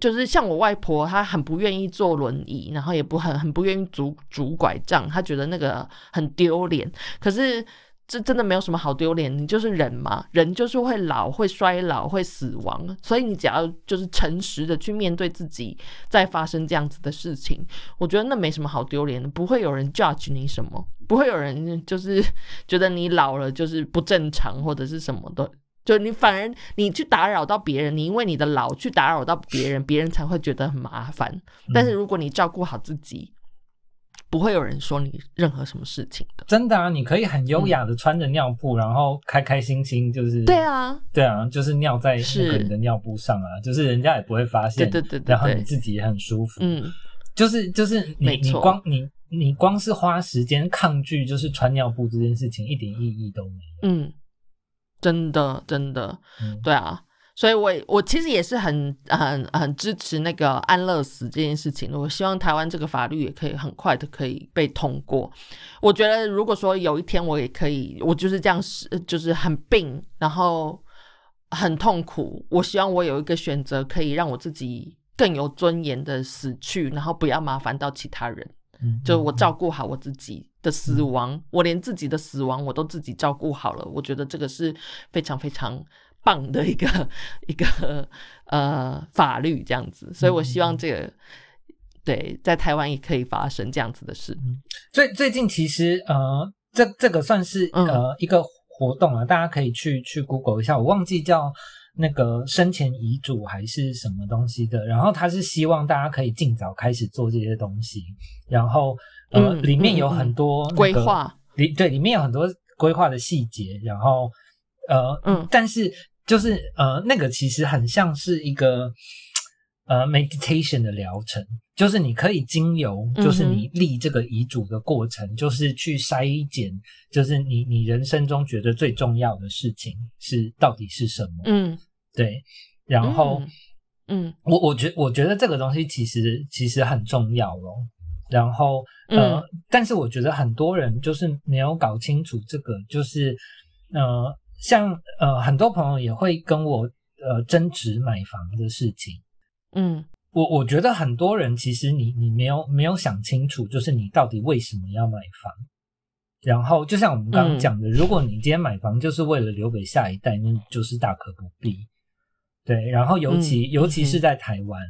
[0.00, 6.90] 就是像我外婆，她很不愿意坐轮椅，然后也不很很不愿意拄拄拐杖，她觉得那个很丢脸。
[7.18, 7.64] 可是
[8.10, 17.64] 这真的没有什么好丢脸，你就是人嘛，人就是会老、会衰老、会死亡，所以你只要就是诚实的去面对自己，在发生这样子的事情，
[17.98, 20.84] 我觉得那没什么好丢脸的，不会有人 judge 你什么。
[21.06, 22.20] 不会有人就是
[22.66, 25.48] 觉得你老了就是不正常或者是什么的，
[25.84, 31.40] 就你反而你去打扰到别人，你因为你的老去打扰到别人，别人才会觉得很麻烦。
[31.72, 33.32] 但是如果你照顾好自己，
[34.28, 36.44] 不会有人说你任何什么事情的。
[36.46, 45.34] 真的啊，你可以很优雅的穿着尿布，然后开开心心，就是对啊，对啊，就是尿在那个你的尿布上啊，就是人家也不会发对现，对对对。
[45.34, 46.84] 然后你，自己也很舒服，嗯，
[47.34, 53.50] 就是就是你你光你你光是花时间抗拒就是穿尿布这件事情，一点意义都没
[53.82, 53.88] 有。
[53.88, 54.12] 嗯，
[55.00, 56.60] 真的真的，嗯。
[56.62, 57.00] 对啊，
[57.40, 61.98] 所以我也我其实也是很很很支持那个安乐死这件事情的。
[61.98, 65.32] 我希望台湾这个法律也可以很快的可以被通过。
[65.80, 70.78] 我觉得如果说有一天我也可以，我就是这样是就是很病，然后
[71.50, 78.46] 很痛苦，我希望我有一个选择，可以让我自己更有尊严的死去，然后不要麻烦到其他人。
[78.82, 84.74] 嗯就我照顾好我自己的死亡，我连自己的死亡我都自己照顾好了，我觉得这个是
[85.10, 85.82] 非常非常
[86.22, 87.08] 棒的一个
[87.48, 88.08] 一个
[88.46, 91.12] 呃法律这样子，所以我希望这个
[92.04, 94.36] 对在台湾也可以发生这样子的事。
[94.92, 101.52] 最最近其实呃，这这个算是嗯呃一个活动啊，大家可以去去 Google 一下，我忘记叫
[101.94, 104.86] 那个生前遗嘱还是什么东西的。
[104.86, 108.00] 然后他是希望大家可以尽早开始做这些东西，
[108.48, 108.96] 然后
[109.30, 112.48] 呃、嗯里面有很多、那个规划，里对里面有很多
[112.78, 114.30] 规划的细节，然后
[114.88, 115.92] 呃嗯但是
[116.30, 118.92] 就是呃那个其实很像是一个。
[119.90, 126.70] 呃 meditation 的疗程，就是你可以经由，就是你立这个遗嘱的过程，就是去筛检，
[127.10, 131.42] 就是你你人生中觉得最重要的事情是到底是什么？
[131.46, 131.76] 嗯，
[132.12, 132.40] 对，
[132.86, 133.42] 然后。
[134.06, 137.74] 嗯，我我觉我觉得这个东西其实其实很重要咯。
[138.30, 143.36] 然后呃，但是我觉得很多人就是没有搞清楚这个，就是
[143.92, 149.14] 呃，像呃很多朋友也会跟我呃争执买房的事情。
[149.72, 155.52] 嗯，我我觉得很多人其实你你没有没有想清楚，就是你到底为什么要买房。
[156.42, 161.76] 然后就像我们刚刚讲的，如果你今天买房就是为了留给下一代，那就是大可不必。
[162.64, 164.80] 对，然后尤其尤其是在台湾，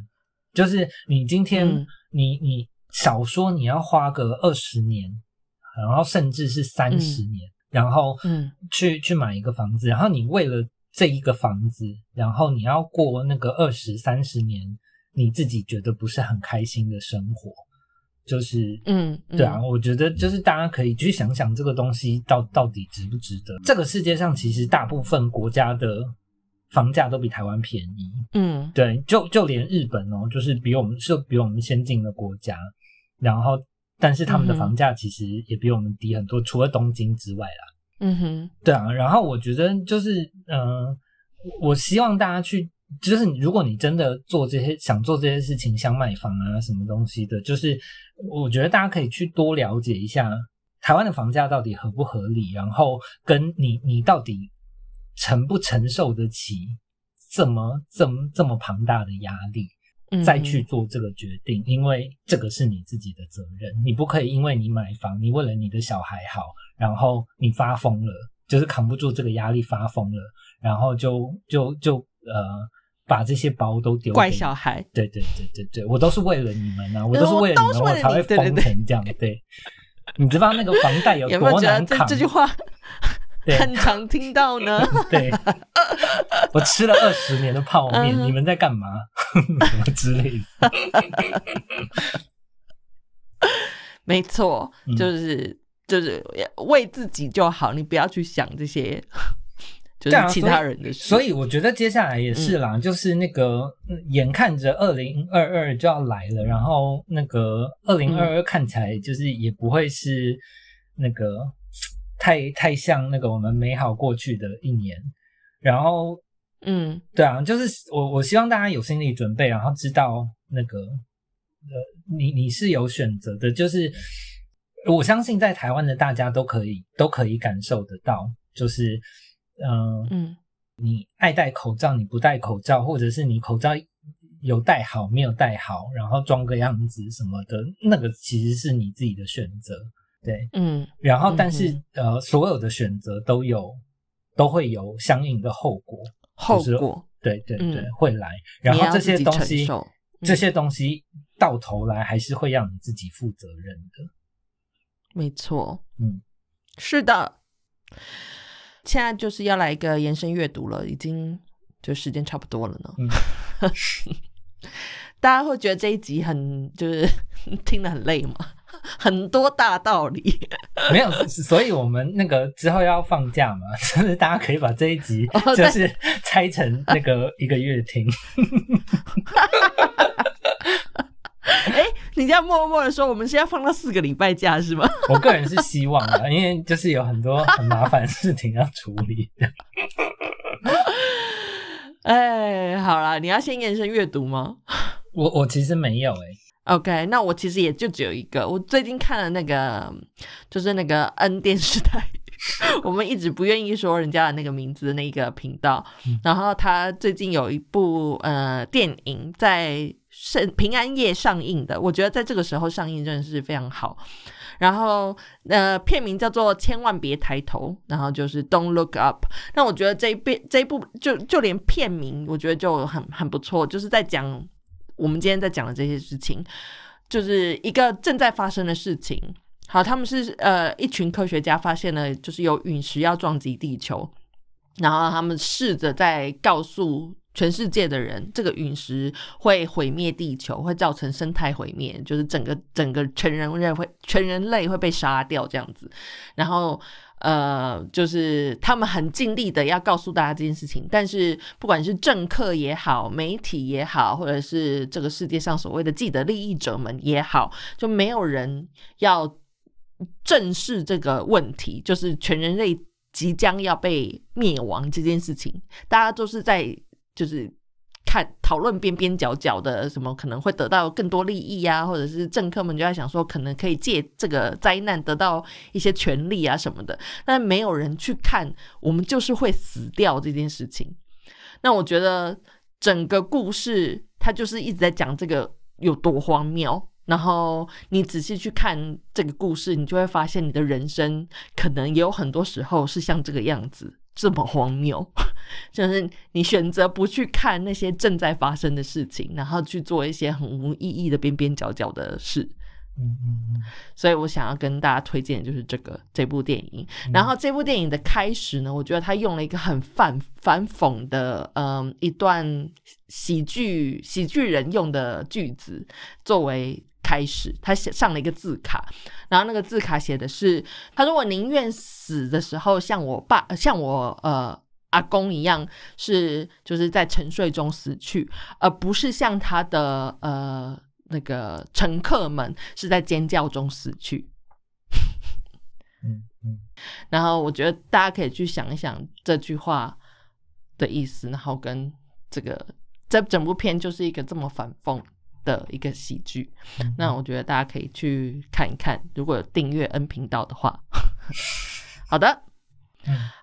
[0.53, 1.67] 就是你今天
[2.13, 5.11] 你你少说你要花个二十年，
[5.77, 10.57] 然后甚至是三十年，然后嗯去去买一个房子，然后你为了
[10.93, 14.61] 这一个房子，然后你要过那个二十三十年，
[15.15, 17.53] 你自己觉得不是很开心的生活，
[18.27, 23.59] 就是嗯对啊，我觉得就是大家可以去想想这个东西到到底值不值得。
[23.65, 25.89] 这个世界上其实大部分国家的。
[26.73, 32.57] 房价都比台湾便宜，嗯，对，就就连日本哦，就是比我们是比我们先进的国家，
[33.19, 33.59] 然后
[34.01, 37.65] 但是他们的房价其实也比我们低很多，除了东京之外啦。
[38.01, 40.97] 嗯哼，对啊，然后我觉得就是嗯，
[41.61, 42.71] 我希望大家去，
[43.03, 47.79] 就是如果你真的做这些想做这些事情，想买房啊什么东西的，就是
[48.17, 50.33] 我觉得大家可以去多了解一下
[50.81, 54.51] 台湾的房价到底合不合理，然后跟你你到底。
[55.17, 56.55] 承不承受得起
[57.31, 59.69] 这么这么这么庞大的压力，
[60.25, 61.63] 再去做这个决定？
[61.67, 66.43] 因为这个是你自己的责任，你不可以因为你买房，你为了你的小孩好，
[66.77, 68.13] 然后你发疯了，
[68.49, 70.21] 就是扛不住这个压力发疯了，
[70.61, 72.69] 然后就就就呃
[73.07, 74.85] 把这些包都丢怪小孩。
[74.93, 79.05] 对对对对对，我都是为了你们啊，我都是为了你们，我才会疯成这样。
[79.19, 79.41] 对，
[80.19, 82.07] 你知道那个房贷有多难扛？
[82.07, 82.51] 这句话。
[83.47, 84.81] 很常听到呢。
[85.11, 85.31] 对，
[86.53, 88.87] 我吃了二十年的泡面，你们在干嘛？
[89.67, 90.31] 什么之类
[90.61, 90.71] 的？
[94.05, 96.23] 没错，就是就是
[96.69, 99.03] 为自己就好，你不要去想这些，
[100.01, 101.09] 就是其他人的事。
[101.09, 103.73] 所以我觉得接下来也是啦，就是那个
[104.09, 110.39] 眼看着二零二二就要来了，然后那个二零二二看起来就是也不会是
[110.97, 111.53] 那个。
[112.21, 114.97] 太太像那个我们美好过去的一年，
[115.59, 116.21] 然后，
[116.61, 121.75] 嗯，对啊，就是我我希望大家有心理准备，然后知道那个，呃，
[122.15, 123.91] 你你是有选择的，就是
[124.87, 129.01] 我相信在台湾的大家都可以都可以感受得到，就是，
[129.65, 130.37] 嗯嗯，
[130.77, 133.71] 你爱戴口罩，你不戴口罩，或者是你口罩
[134.43, 139.75] 有戴好没有戴好，然后装个样子什么的，那个其实是你自己的选择。
[140.23, 143.75] 对，嗯，然后但是呃，所有的选择都有
[144.37, 145.99] 都会有相应的后果，
[146.35, 148.29] 后果，对对对，会来。
[148.61, 149.67] 然后这些东西，
[150.23, 151.05] 这些东西
[151.39, 154.13] 到头来还是会让你自己负责任的。
[155.15, 156.21] 没错，嗯，
[156.79, 157.41] 是的。
[158.85, 161.39] 现在就是要来一个延伸阅读了，已经
[161.83, 162.95] 就时间差不多了呢。
[165.21, 167.07] 大家会觉得这一集很就是
[167.65, 168.35] 听得很累吗？
[169.01, 170.39] 很多大道理，
[170.93, 173.61] 没有，所以我们那个之后要放假嘛，
[173.97, 175.27] 就是大家可以把这一集
[175.57, 175.91] 就是
[176.23, 178.07] 拆成那个一个月听。
[181.73, 181.83] 哎，
[182.15, 184.87] 你这样默默的说，我们现在放到四个礼拜假是吗？
[185.09, 189.31] 我个人是希望的，因为就是有很多很麻烦的事情要处理。
[192.03, 194.57] 哎，好啦，你要先延伸阅读吗？
[195.15, 196.19] 我我其实没有哎。
[196.71, 198.47] OK，那我其实也就只有一个。
[198.47, 199.93] 我最近看了那个，
[200.49, 202.01] 就是那个 N 电视台，
[202.85, 205.85] 我们一直不愿意说人家的那个名字的那个频道。
[206.23, 213.97] 然后他最近有一部呃电影在圣平安夜上映的，我觉得在这个时候上映真的是非常好。
[214.61, 215.17] 然后
[215.49, 219.27] 呃片名叫做《千万别抬头》，然后就是 Don't Look Up。
[219.57, 224.47] 那我觉得这一部这一部就就连片名我觉得就很很不错，就是在讲。
[225.01, 226.45] 我们今天在讲的这些事情，
[227.09, 229.19] 就是一个正在发生的事情。
[229.67, 234.09] 好，他们是呃一群科学家发现了，就是有陨石要撞击地球，
[234.79, 245.89] 然后他们试着在告诉全世界的人，这个陨石会毁灭地球，会造成生态毁灭，就是整个整个全人类会全人类会被杀掉这样子。
[246.35, 246.81] 然后
[247.21, 258.69] 呃，就是他们很尽力的要告诉大家这件事情，但是不管是政客也好，媒体也好，或者是这个世界上所谓的既得利益者们也好，就没有人
[258.99, 259.37] 要
[260.25, 262.79] 正视这个问题，就是全人类
[263.13, 266.77] 即将要被灭亡这件事情，大家都是在
[267.15, 267.53] 就是。
[268.05, 280.97] 看讨论边边角角的什么可能会得到更多利益啊，或者是政客们就在想说，可能可以借这个灾难得到一些权利啊什么的，但没有人去看我们就是会死掉这件事情。
[281.63, 282.37] 那我觉得
[282.81, 294.00] 整个故事它就是一直在讲这个有多荒谬，然后你仔细去看这个故事，你就会发现你的人生可能也有很多时候是像这个样子。
[294.21, 295.11] 这么荒谬，
[295.73, 302.43] 就是你选择不去看那些正在发生的事情，然后去做一些很无意义的边边角角的事。
[302.99, 303.63] 嗯嗯嗯。
[303.97, 306.87] 所以我想要跟大家推荐的就是这个这部电影。
[307.15, 312.69] 然后这部电影的开始呢，我觉得他用了一个很反反讽的，嗯，一段
[313.09, 315.87] 喜剧喜剧人用的句子
[316.27, 316.85] 作为。
[317.03, 318.87] 开始，他写上了一个字卡，
[319.29, 334.31] 然后那个字卡写的是：他说我宁愿死的时候像我爸、像我呃阿公一样，是就是在沉睡中死去，而不是像他的呃那个乘客们是在尖叫中死去。
[336.03, 336.59] 嗯嗯，
[337.11, 339.97] 然后我觉得大家可以去想一想这句话
[340.79, 341.93] 的意思，然后跟
[342.31, 342.67] 这个
[343.09, 345.03] 这整部片就是一个这么反讽。
[345.45, 346.53] 的一个喜剧，
[346.99, 350.81] 那我觉得大家可以去看一看，如果有订阅 N 频道的话。
[352.09, 352.43] 好的，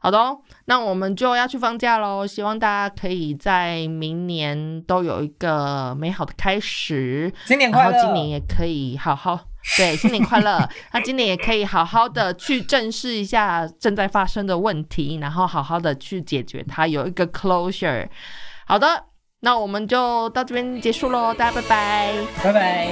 [0.02, 2.28] 好的哦，那我们就要去放假喽。
[2.28, 7.92] 希望大家可以在明年都有一个美好的开始，新年快乐！
[7.92, 9.40] 然后今年也可以好好
[9.78, 10.70] 对新年快乐。
[10.92, 18.10] 那今年也可以好好的去正视一下正在发生的问题，然后好好的去解决它，有一个 closure。
[18.66, 19.06] 好的。
[19.40, 22.14] 那我们就到这边结束喽，大家拜拜，
[22.44, 22.90] 拜拜。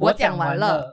[0.00, 0.86] 我讲完了。